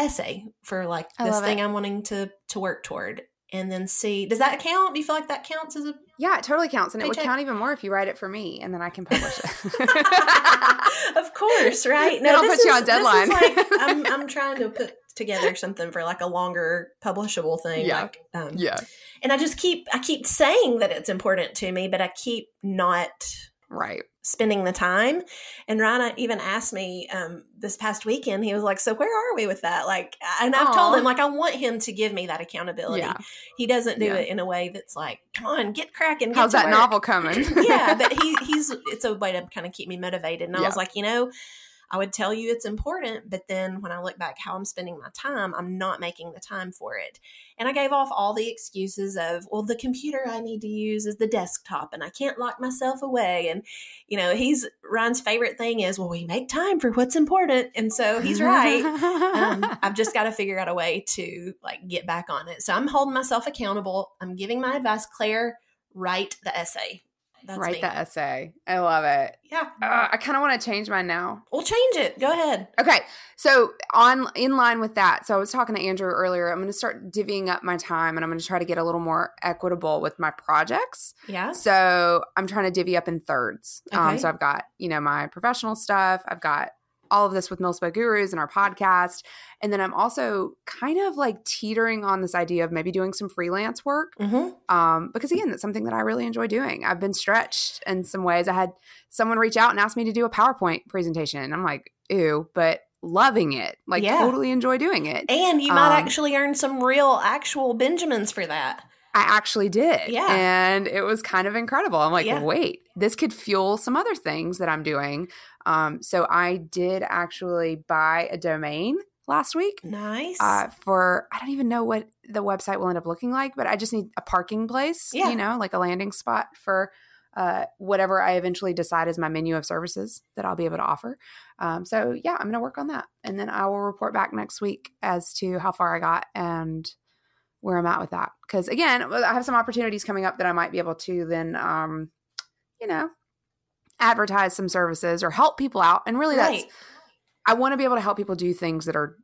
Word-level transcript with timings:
essay 0.00 0.44
for 0.62 0.86
like 0.86 1.08
I 1.18 1.24
this 1.24 1.40
thing 1.40 1.58
it. 1.58 1.62
I'm 1.62 1.72
wanting 1.72 2.02
to, 2.04 2.30
to 2.48 2.60
work 2.60 2.82
toward. 2.82 3.22
And 3.52 3.70
then 3.70 3.88
see, 3.88 4.26
does 4.26 4.38
that 4.38 4.60
count? 4.60 4.94
Do 4.94 5.00
you 5.00 5.04
feel 5.04 5.16
like 5.16 5.26
that 5.28 5.44
counts 5.44 5.74
as 5.74 5.84
a 5.84 5.94
Yeah, 6.18 6.38
it 6.38 6.44
totally 6.44 6.68
counts, 6.68 6.94
and 6.94 7.02
it 7.02 7.08
would 7.08 7.16
count 7.16 7.40
even 7.40 7.56
more 7.56 7.72
if 7.72 7.82
you 7.82 7.90
write 7.92 8.06
it 8.06 8.16
for 8.16 8.28
me, 8.28 8.60
and 8.60 8.72
then 8.72 8.80
I 8.80 8.90
can 8.90 9.04
publish 9.04 9.40
it. 9.40 9.56
of 11.16 11.34
course, 11.34 11.84
right? 11.84 12.22
Then 12.22 12.34
I'll 12.36 12.42
put 12.42 12.64
you 12.64 12.70
is- 12.70 12.76
on 12.76 12.84
deadline. 12.84 13.28
Like, 13.28 13.58
I'm, 13.80 14.06
I'm 14.20 14.28
trying 14.28 14.58
to 14.58 14.68
put 14.68 14.94
together 15.16 15.56
something 15.56 15.90
for 15.90 16.04
like 16.04 16.20
a 16.20 16.28
longer 16.28 16.90
publishable 17.04 17.60
thing. 17.60 17.86
Yeah. 17.86 18.02
Like, 18.02 18.18
um, 18.34 18.52
yeah, 18.54 18.78
and 19.20 19.32
I 19.32 19.36
just 19.36 19.56
keep, 19.56 19.88
I 19.92 19.98
keep 19.98 20.28
saying 20.28 20.78
that 20.78 20.92
it's 20.92 21.08
important 21.08 21.56
to 21.56 21.72
me, 21.72 21.88
but 21.88 22.00
I 22.00 22.12
keep 22.14 22.46
not 22.62 23.10
right. 23.70 24.02
spending 24.22 24.64
the 24.64 24.72
time. 24.72 25.22
And 25.68 25.80
Ryan 25.80 26.12
even 26.18 26.38
asked 26.40 26.72
me 26.72 27.08
um, 27.12 27.44
this 27.58 27.76
past 27.78 28.04
weekend, 28.04 28.44
he 28.44 28.52
was 28.52 28.62
like, 28.62 28.78
So 28.80 28.92
where 28.94 29.08
are 29.08 29.34
we 29.34 29.46
with 29.46 29.62
that? 29.62 29.86
Like, 29.86 30.16
and 30.42 30.54
I've 30.54 30.74
told 30.74 30.96
him, 30.98 31.04
like, 31.04 31.18
I 31.20 31.26
want 31.26 31.54
him 31.54 31.78
to 31.78 31.92
give 31.92 32.12
me 32.12 32.26
that 32.26 32.40
accountability. 32.40 33.00
Yeah. 33.00 33.14
He 33.56 33.66
doesn't 33.66 33.98
do 33.98 34.06
Yeah. 34.06 34.16
it 34.16 34.28
in 34.28 34.38
a 34.38 34.44
way 34.44 34.68
that's 34.74 34.94
like, 34.96 35.20
Come 35.34 35.46
on, 35.46 35.72
get 35.72 35.94
cracking. 35.94 36.28
get 36.28 36.36
How's 36.36 36.52
that 36.52 36.66
work." 36.66 36.74
novel 36.74 37.00
coming? 37.00 37.44
yeah, 37.62 37.94
but 37.94 38.12
he 38.22 38.36
he's 38.44 38.70
it's 38.92 39.04
a 39.04 39.14
way 39.14 39.32
to 39.32 39.46
kind 39.54 39.66
of 39.66 39.72
keep 39.72 39.88
me 39.88 39.96
motivated. 39.96 40.48
And 40.48 40.56
I 40.56 40.60
Yeah. 40.60 40.66
was 40.66 40.76
like, 40.76 40.96
you 40.96 41.02
know, 41.02 41.30
I 41.90 41.98
would 41.98 42.12
tell 42.12 42.32
you 42.32 42.50
it's 42.50 42.64
important, 42.64 43.28
but 43.28 43.48
then 43.48 43.80
when 43.80 43.90
I 43.90 44.00
look 44.00 44.16
back 44.16 44.36
how 44.38 44.54
I'm 44.54 44.64
spending 44.64 44.98
my 44.98 45.08
time, 45.12 45.54
I'm 45.54 45.76
not 45.76 45.98
making 45.98 46.32
the 46.32 46.40
time 46.40 46.70
for 46.70 46.96
it. 46.96 47.18
And 47.58 47.68
I 47.68 47.72
gave 47.72 47.90
off 47.90 48.10
all 48.12 48.32
the 48.32 48.48
excuses 48.48 49.16
of, 49.16 49.46
well, 49.50 49.64
the 49.64 49.76
computer 49.76 50.22
I 50.26 50.40
need 50.40 50.60
to 50.60 50.68
use 50.68 51.04
is 51.04 51.16
the 51.16 51.26
desktop 51.26 51.92
and 51.92 52.04
I 52.04 52.10
can't 52.10 52.38
lock 52.38 52.60
myself 52.60 53.02
away. 53.02 53.48
And, 53.48 53.64
you 54.06 54.16
know, 54.16 54.34
he's 54.36 54.68
Ryan's 54.88 55.20
favorite 55.20 55.58
thing 55.58 55.80
is, 55.80 55.98
well, 55.98 56.08
we 56.08 56.24
make 56.24 56.48
time 56.48 56.78
for 56.78 56.92
what's 56.92 57.16
important. 57.16 57.70
And 57.74 57.92
so 57.92 58.20
he's 58.20 58.40
right. 58.40 58.84
um, 58.84 59.78
I've 59.82 59.94
just 59.94 60.14
got 60.14 60.24
to 60.24 60.32
figure 60.32 60.58
out 60.58 60.68
a 60.68 60.74
way 60.74 61.04
to 61.08 61.54
like 61.62 61.88
get 61.88 62.06
back 62.06 62.26
on 62.30 62.48
it. 62.48 62.62
So 62.62 62.72
I'm 62.72 62.86
holding 62.86 63.14
myself 63.14 63.46
accountable. 63.46 64.12
I'm 64.20 64.36
giving 64.36 64.60
my 64.60 64.76
advice. 64.76 65.06
Claire, 65.06 65.58
write 65.92 66.36
the 66.44 66.56
essay. 66.56 67.02
That's 67.50 67.58
write 67.58 67.74
me. 67.74 67.80
the 67.80 67.96
essay. 67.96 68.52
I 68.66 68.78
love 68.78 69.04
it. 69.04 69.36
Yeah. 69.50 69.68
Uh, 69.82 70.08
I 70.12 70.16
kind 70.16 70.36
of 70.36 70.42
want 70.42 70.60
to 70.60 70.64
change 70.64 70.88
mine 70.88 71.06
now. 71.06 71.42
We'll 71.52 71.62
change 71.62 71.96
it. 71.96 72.18
Go 72.18 72.30
ahead. 72.30 72.68
Okay, 72.80 73.00
so 73.36 73.72
on 73.92 74.28
in 74.34 74.56
line 74.56 74.80
with 74.80 74.94
that, 74.94 75.26
so 75.26 75.34
I 75.34 75.38
was 75.38 75.50
talking 75.50 75.74
to 75.74 75.82
Andrew 75.82 76.08
earlier. 76.08 76.50
I'm 76.50 76.58
going 76.58 76.68
to 76.68 76.72
start 76.72 77.10
divvying 77.10 77.48
up 77.48 77.62
my 77.62 77.76
time, 77.76 78.16
and 78.16 78.24
I'm 78.24 78.30
going 78.30 78.38
to 78.38 78.46
try 78.46 78.58
to 78.58 78.64
get 78.64 78.78
a 78.78 78.84
little 78.84 79.00
more 79.00 79.32
equitable 79.42 80.00
with 80.00 80.18
my 80.18 80.30
projects. 80.30 81.14
Yeah. 81.26 81.52
So 81.52 82.22
I'm 82.36 82.46
trying 82.46 82.66
to 82.66 82.70
divvy 82.70 82.96
up 82.96 83.08
in 83.08 83.20
thirds. 83.20 83.82
Um, 83.92 84.18
so 84.18 84.28
I've 84.28 84.40
got 84.40 84.64
you 84.78 84.88
know 84.88 85.00
my 85.00 85.26
professional 85.26 85.74
stuff. 85.74 86.22
I've 86.28 86.40
got 86.40 86.70
all 87.10 87.26
of 87.26 87.32
this 87.32 87.50
with 87.50 87.58
Milspo 87.60 87.92
Gurus 87.92 88.32
and 88.32 88.38
our 88.40 88.48
podcast, 88.48 89.22
and 89.62 89.72
then 89.72 89.80
I'm 89.80 89.94
also 89.94 90.52
kind 90.66 90.98
of 91.00 91.16
like 91.16 91.44
teetering 91.44 92.04
on 92.04 92.20
this 92.22 92.34
idea 92.34 92.64
of 92.64 92.72
maybe 92.72 92.90
doing 92.92 93.12
some 93.12 93.28
freelance 93.28 93.84
work 93.84 94.12
Mm-hmm. 94.20 94.74
um, 94.74 95.10
because 95.12 95.32
again, 95.32 95.50
that's 95.50 95.62
something 95.62 95.84
that 95.84 95.94
I 95.94 96.00
really 96.00 96.26
enjoy 96.26 96.46
doing. 96.46 96.84
I've 96.84 97.00
been 97.00 97.14
stretched 97.14 97.82
in 97.86 98.04
some 98.04 98.22
ways. 98.24 98.48
I 98.48 98.52
had 98.54 98.72
someone 99.08 99.38
reach 99.38 99.56
out 99.56 99.70
and 99.70 99.80
ask 99.80 99.96
me 99.96 100.04
to 100.04 100.12
do 100.12 100.24
a 100.24 100.30
PowerPoint 100.30 100.86
presentation, 100.88 101.42
and 101.42 101.52
I'm 101.54 101.64
like, 101.64 101.92
ew, 102.08 102.48
but 102.54 102.80
loving 103.02 103.54
it, 103.54 103.76
like 103.86 104.02
Yeah. 104.02 104.18
totally 104.18 104.50
enjoy 104.50 104.76
doing 104.78 105.06
it. 105.06 105.24
And 105.30 105.62
you 105.62 105.72
might 105.72 105.96
Um, 105.96 106.04
actually 106.04 106.36
earn 106.36 106.54
some 106.54 106.82
real, 106.84 107.18
actual 107.24 107.72
Benjamins 107.74 108.30
for 108.30 108.46
that. 108.46 108.84
I 109.14 109.22
actually 109.22 109.68
did, 109.68 110.00
Yeah. 110.08 110.26
and 110.30 110.86
it 110.86 111.02
was 111.02 111.20
kind 111.22 111.48
of 111.48 111.56
incredible. 111.56 111.98
I'm 111.98 112.12
like, 112.12 112.26
Yeah. 112.26 112.40
wait, 112.42 112.82
this 112.94 113.16
could 113.16 113.32
fuel 113.32 113.76
some 113.76 113.96
other 113.96 114.14
things 114.14 114.58
that 114.58 114.68
I'm 114.68 114.82
doing. 114.84 115.28
Um, 115.66 116.02
so 116.02 116.26
I 116.30 116.56
did 116.56 117.02
actually 117.06 117.76
buy 117.76 118.28
a 118.30 118.38
domain 118.38 118.96
last 119.28 119.54
week. 119.54 119.80
Nice. 119.84 120.38
uh, 120.40 120.68
for 120.82 121.28
I 121.32 121.38
don't 121.38 121.50
even 121.50 121.68
know 121.68 121.84
what 121.84 122.08
the 122.28 122.42
website 122.42 122.80
will 122.80 122.88
end 122.88 122.98
up 122.98 123.06
looking 123.06 123.30
like, 123.30 123.52
but 123.56 123.66
I 123.66 123.76
just 123.76 123.92
need 123.92 124.06
a 124.16 124.22
parking 124.22 124.66
place, 124.66 125.10
Yeah. 125.12 125.28
you 125.30 125.36
know, 125.36 125.56
like 125.58 125.72
a 125.72 125.78
landing 125.78 126.12
spot 126.12 126.48
for 126.56 126.90
uh, 127.36 127.66
whatever 127.78 128.20
I 128.20 128.32
eventually 128.32 128.72
decide 128.74 129.06
is 129.06 129.16
my 129.16 129.28
menu 129.28 129.54
of 129.56 129.64
services 129.64 130.20
that 130.34 130.44
I'll 130.44 130.56
be 130.56 130.64
able 130.64 130.78
to 130.78 130.82
offer. 130.82 131.16
Um, 131.60 131.84
so 131.84 132.12
yeah, 132.24 132.32
I'm 132.32 132.46
going 132.46 132.54
to 132.54 132.60
work 132.60 132.76
on 132.76 132.88
that, 132.88 133.04
and 133.22 133.38
then 133.38 133.48
I 133.48 133.66
will 133.66 133.78
report 133.80 134.12
back 134.12 134.32
next 134.32 134.60
week 134.60 134.90
as 135.00 135.32
to 135.34 135.60
how 135.60 135.70
far 135.70 135.94
I 135.94 136.00
got 136.00 136.26
and 136.34 136.90
where 137.60 137.78
I'm 137.78 137.86
at 137.86 138.00
with 138.00 138.10
that. 138.10 138.32
Because 138.44 138.66
again, 138.66 139.12
I 139.12 139.32
have 139.32 139.44
some 139.44 139.54
opportunities 139.54 140.02
coming 140.02 140.24
up 140.24 140.38
that 140.38 140.46
I 140.48 140.52
might 140.52 140.72
be 140.72 140.78
able 140.78 140.96
to 140.96 141.24
then, 141.26 141.54
um, 141.54 142.10
you 142.80 142.88
know, 142.88 143.10
advertise 144.00 144.54
some 144.54 144.68
services 144.68 145.22
or 145.22 145.30
help 145.30 145.56
people 145.56 145.80
out. 145.80 146.02
And 146.06 146.18
really, 146.18 146.36
right. 146.36 146.62
that's 146.62 146.74
I 147.46 147.54
want 147.54 147.72
to 147.72 147.76
be 147.76 147.84
able 147.84 147.96
to 147.96 148.02
help 148.02 148.16
people 148.16 148.34
do 148.34 148.52
things 148.52 148.84
that 148.86 148.96
are 148.96 149.16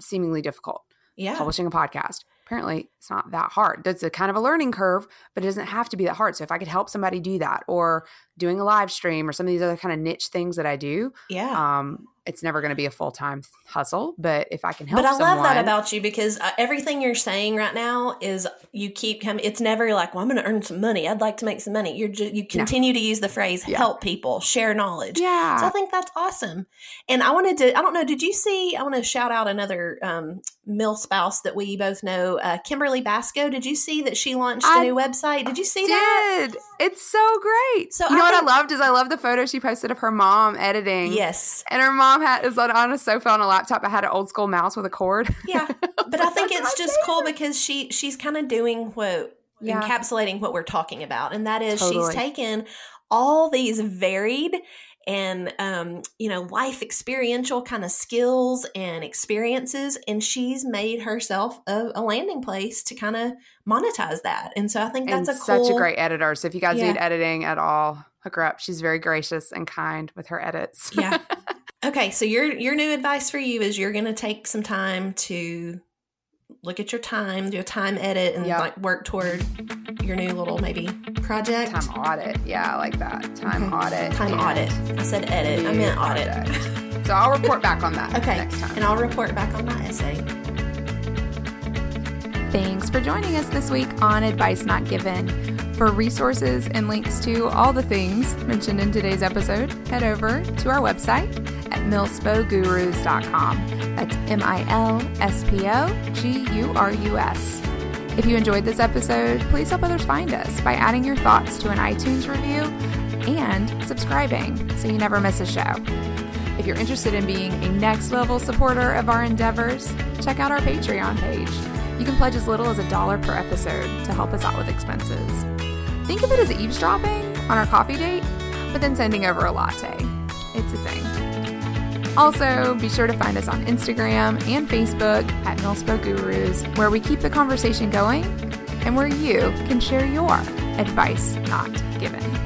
seemingly 0.00 0.42
difficult. 0.42 0.82
Yeah, 1.16 1.36
publishing 1.36 1.66
a 1.66 1.70
podcast 1.70 2.24
apparently 2.46 2.90
it's 3.06 3.10
not 3.12 3.30
that 3.30 3.52
hard. 3.52 3.86
It's 3.86 4.02
a 4.02 4.10
kind 4.10 4.30
of 4.30 4.36
a 4.36 4.40
learning 4.40 4.72
curve, 4.72 5.06
but 5.32 5.44
it 5.44 5.46
doesn't 5.46 5.66
have 5.66 5.88
to 5.90 5.96
be 5.96 6.06
that 6.06 6.16
hard. 6.16 6.34
So 6.34 6.42
if 6.42 6.50
I 6.50 6.58
could 6.58 6.66
help 6.66 6.90
somebody 6.90 7.20
do 7.20 7.38
that 7.38 7.62
or 7.68 8.04
doing 8.36 8.58
a 8.58 8.64
live 8.64 8.90
stream 8.90 9.28
or 9.28 9.32
some 9.32 9.46
of 9.46 9.52
these 9.52 9.62
other 9.62 9.76
kind 9.76 9.94
of 9.94 10.00
niche 10.00 10.26
things 10.26 10.56
that 10.56 10.66
I 10.66 10.74
do, 10.74 11.12
yeah. 11.30 11.78
Um, 11.78 12.08
it's 12.26 12.42
never 12.42 12.60
going 12.60 12.70
to 12.70 12.76
be 12.76 12.86
a 12.86 12.90
full 12.90 13.12
time 13.12 13.42
hustle, 13.66 14.14
but 14.18 14.48
if 14.50 14.64
I 14.64 14.72
can 14.72 14.88
help, 14.88 15.02
but 15.02 15.08
I 15.08 15.12
someone, 15.12 15.36
love 15.36 15.44
that 15.44 15.58
about 15.58 15.92
you 15.92 16.00
because 16.00 16.38
uh, 16.40 16.50
everything 16.58 17.00
you're 17.00 17.14
saying 17.14 17.54
right 17.54 17.72
now 17.72 18.18
is 18.20 18.48
you 18.72 18.90
keep 18.90 19.22
coming. 19.22 19.44
It's 19.44 19.60
never 19.60 19.94
like, 19.94 20.12
well, 20.12 20.22
I'm 20.22 20.28
going 20.28 20.42
to 20.42 20.48
earn 20.48 20.60
some 20.62 20.80
money. 20.80 21.08
I'd 21.08 21.20
like 21.20 21.36
to 21.38 21.44
make 21.44 21.60
some 21.60 21.72
money. 21.72 21.96
You're 21.96 22.08
just, 22.08 22.34
you 22.34 22.44
continue 22.44 22.92
no. 22.92 22.98
to 22.98 23.04
use 23.04 23.20
the 23.20 23.28
phrase 23.28 23.66
yeah. 23.66 23.78
help 23.78 24.00
people, 24.00 24.40
share 24.40 24.74
knowledge. 24.74 25.20
Yeah, 25.20 25.58
so 25.58 25.66
I 25.66 25.70
think 25.70 25.92
that's 25.92 26.10
awesome. 26.16 26.66
And 27.08 27.22
I 27.22 27.30
wanted 27.30 27.58
to, 27.58 27.78
I 27.78 27.80
don't 27.80 27.94
know, 27.94 28.04
did 28.04 28.22
you 28.22 28.32
see? 28.32 28.74
I 28.76 28.82
want 28.82 28.96
to 28.96 29.04
shout 29.04 29.30
out 29.30 29.46
another 29.46 29.98
um, 30.02 30.42
MilSpouse 30.68 31.42
that 31.42 31.54
we 31.54 31.76
both 31.76 32.02
know, 32.02 32.38
uh, 32.40 32.58
Kimberly 32.58 32.95
Basco. 33.00 33.48
Did 33.48 33.64
you 33.64 33.76
see 33.76 34.02
that 34.02 34.16
she 34.16 34.34
launched 34.34 34.66
I 34.66 34.82
a 34.82 34.84
new 34.84 34.94
website? 34.94 35.46
Did 35.46 35.58
you 35.58 35.64
see 35.64 35.82
did. 35.86 35.90
that? 35.90 36.52
It's 36.78 37.02
so 37.02 37.38
great. 37.40 37.92
So 37.92 38.08
you 38.08 38.16
know 38.16 38.22
what 38.22 38.42
I 38.42 38.44
loved 38.44 38.72
is 38.72 38.80
I 38.80 38.90
love 38.90 39.08
the 39.08 39.18
photo 39.18 39.46
she 39.46 39.60
posted 39.60 39.90
of 39.90 39.98
her 39.98 40.10
mom 40.10 40.56
editing. 40.56 41.12
Yes, 41.12 41.64
and 41.70 41.82
her 41.82 41.92
mom 41.92 42.20
had 42.22 42.44
is 42.44 42.58
on 42.58 42.92
a 42.92 42.98
sofa 42.98 43.30
on 43.30 43.40
a 43.40 43.46
laptop. 43.46 43.84
I 43.84 43.88
had 43.88 44.04
an 44.04 44.10
old 44.10 44.28
school 44.28 44.48
mouse 44.48 44.76
with 44.76 44.86
a 44.86 44.90
cord. 44.90 45.34
Yeah, 45.46 45.68
but 45.80 46.20
I 46.20 46.30
think 46.30 46.50
it's 46.50 46.76
just 46.76 46.98
cool 47.04 47.22
because 47.22 47.58
she 47.58 47.90
she's 47.90 48.16
kind 48.16 48.36
of 48.36 48.48
doing 48.48 48.86
what 48.94 49.38
yeah. 49.60 49.80
encapsulating 49.80 50.40
what 50.40 50.52
we're 50.52 50.64
talking 50.64 51.02
about, 51.02 51.32
and 51.32 51.46
that 51.46 51.62
is 51.62 51.80
totally. 51.80 52.06
she's 52.06 52.14
taken 52.14 52.66
all 53.10 53.48
these 53.48 53.80
varied 53.80 54.56
and 55.06 55.52
um, 55.58 56.02
you 56.18 56.28
know 56.28 56.42
life 56.42 56.82
experiential 56.82 57.62
kind 57.62 57.84
of 57.84 57.90
skills 57.90 58.66
and 58.74 59.04
experiences 59.04 59.98
and 60.08 60.22
she's 60.22 60.64
made 60.64 61.02
herself 61.02 61.60
a, 61.66 61.90
a 61.94 62.02
landing 62.02 62.42
place 62.42 62.82
to 62.84 62.94
kind 62.94 63.16
of 63.16 63.32
monetize 63.68 64.22
that. 64.22 64.52
And 64.56 64.70
so 64.70 64.82
i 64.82 64.88
think 64.88 65.08
that's 65.08 65.28
and 65.28 65.36
a 65.36 65.40
cool, 65.40 65.64
such 65.64 65.74
a 65.74 65.76
great 65.76 65.96
editor. 65.96 66.34
So 66.34 66.48
if 66.48 66.54
you 66.54 66.60
guys 66.60 66.78
yeah. 66.78 66.92
need 66.92 66.98
editing 66.98 67.44
at 67.44 67.58
all 67.58 68.04
hook 68.20 68.34
her 68.36 68.44
up. 68.44 68.58
She's 68.58 68.80
very 68.80 68.98
gracious 68.98 69.52
and 69.52 69.66
kind 69.66 70.10
with 70.16 70.28
her 70.28 70.44
edits. 70.44 70.90
Yeah. 70.94 71.18
Okay 71.84 72.10
so 72.10 72.24
your 72.24 72.52
your 72.52 72.74
new 72.74 72.92
advice 72.92 73.30
for 73.30 73.38
you 73.38 73.60
is 73.60 73.78
you're 73.78 73.92
going 73.92 74.06
to 74.06 74.14
take 74.14 74.46
some 74.48 74.62
time 74.62 75.12
to 75.12 75.80
look 76.62 76.80
at 76.80 76.90
your 76.90 77.00
time, 77.00 77.50
do 77.50 77.60
a 77.60 77.62
time 77.62 77.96
edit, 77.98 78.34
and 78.34 78.46
yep. 78.46 78.58
like 78.58 78.76
work 78.78 79.04
toward 79.04 79.44
your 80.06 80.16
new 80.16 80.32
little 80.32 80.58
maybe 80.58 80.88
project. 81.22 81.72
Time 81.72 81.88
audit, 81.90 82.38
yeah, 82.46 82.74
I 82.74 82.76
like 82.76 82.98
that. 82.98 83.34
Time 83.34 83.64
okay. 83.64 83.74
audit. 83.74 84.12
Time 84.12 84.34
audit. 84.34 84.70
I 84.98 85.02
said 85.02 85.30
edit. 85.30 85.66
I 85.66 85.72
meant 85.72 85.98
audit. 85.98 87.06
so 87.06 87.14
I'll 87.14 87.32
report 87.32 87.62
back 87.62 87.82
on 87.82 87.92
that. 87.94 88.16
okay. 88.22 88.36
Next 88.38 88.60
time, 88.60 88.76
and 88.76 88.84
I'll 88.84 88.96
report 88.96 89.34
back 89.34 89.52
on 89.54 89.66
my 89.66 89.86
essay. 89.86 90.14
Thanks 92.52 92.88
for 92.88 93.00
joining 93.00 93.36
us 93.36 93.46
this 93.48 93.70
week 93.70 93.88
on 94.00 94.22
Advice 94.22 94.64
Not 94.64 94.84
Given. 94.88 95.56
For 95.74 95.90
resources 95.90 96.68
and 96.68 96.88
links 96.88 97.20
to 97.20 97.48
all 97.48 97.74
the 97.74 97.82
things 97.82 98.34
mentioned 98.44 98.80
in 98.80 98.92
today's 98.92 99.22
episode, 99.22 99.70
head 99.88 100.02
over 100.02 100.42
to 100.42 100.70
our 100.70 100.80
website 100.80 101.28
at 101.70 101.80
milspogurus.com. 101.82 103.68
That's 103.96 104.16
M 104.30 104.42
I 104.42 104.64
L 104.70 105.02
S 105.20 105.44
P 105.50 105.68
O 105.68 106.12
G 106.14 106.46
U 106.54 106.72
R 106.74 106.92
U 106.92 107.18
S. 107.18 107.60
If 108.18 108.24
you 108.24 108.34
enjoyed 108.34 108.64
this 108.64 108.80
episode, 108.80 109.42
please 109.50 109.68
help 109.68 109.82
others 109.82 110.02
find 110.02 110.32
us 110.32 110.60
by 110.62 110.72
adding 110.72 111.04
your 111.04 111.16
thoughts 111.16 111.58
to 111.58 111.68
an 111.70 111.76
iTunes 111.76 112.26
review 112.26 112.62
and 113.30 113.84
subscribing 113.86 114.74
so 114.78 114.88
you 114.88 114.96
never 114.96 115.20
miss 115.20 115.40
a 115.40 115.46
show. 115.46 115.74
If 116.58 116.66
you're 116.66 116.78
interested 116.78 117.12
in 117.12 117.26
being 117.26 117.52
a 117.62 117.68
next 117.68 118.12
level 118.12 118.38
supporter 118.38 118.94
of 118.94 119.10
our 119.10 119.22
endeavors, 119.22 119.94
check 120.22 120.40
out 120.40 120.50
our 120.50 120.60
Patreon 120.60 121.18
page. 121.18 121.50
You 122.00 122.06
can 122.06 122.16
pledge 122.16 122.34
as 122.34 122.48
little 122.48 122.68
as 122.68 122.78
a 122.78 122.88
dollar 122.88 123.18
per 123.18 123.34
episode 123.34 124.04
to 124.06 124.14
help 124.14 124.32
us 124.32 124.44
out 124.44 124.56
with 124.56 124.70
expenses. 124.70 125.44
Think 126.06 126.22
of 126.22 126.32
it 126.32 126.38
as 126.38 126.50
eavesdropping 126.50 127.36
on 127.50 127.58
our 127.58 127.66
coffee 127.66 127.96
date, 127.96 128.24
but 128.72 128.80
then 128.80 128.96
sending 128.96 129.26
over 129.26 129.44
a 129.44 129.52
latte. 129.52 129.94
It's 130.54 130.72
a 130.72 130.78
thing. 130.78 131.15
Also, 132.16 132.74
be 132.76 132.88
sure 132.88 133.06
to 133.06 133.12
find 133.12 133.36
us 133.36 133.48
on 133.48 133.64
Instagram 133.66 134.40
and 134.48 134.68
Facebook 134.68 135.30
at 135.44 135.58
Milspo 135.58 136.02
Gurus, 136.02 136.62
where 136.76 136.90
we 136.90 137.00
keep 137.00 137.20
the 137.20 137.30
conversation 137.30 137.90
going 137.90 138.24
and 138.84 138.96
where 138.96 139.08
you 139.08 139.52
can 139.66 139.80
share 139.80 140.06
your 140.06 140.32
advice 140.78 141.34
not 141.48 141.70
given. 141.98 142.45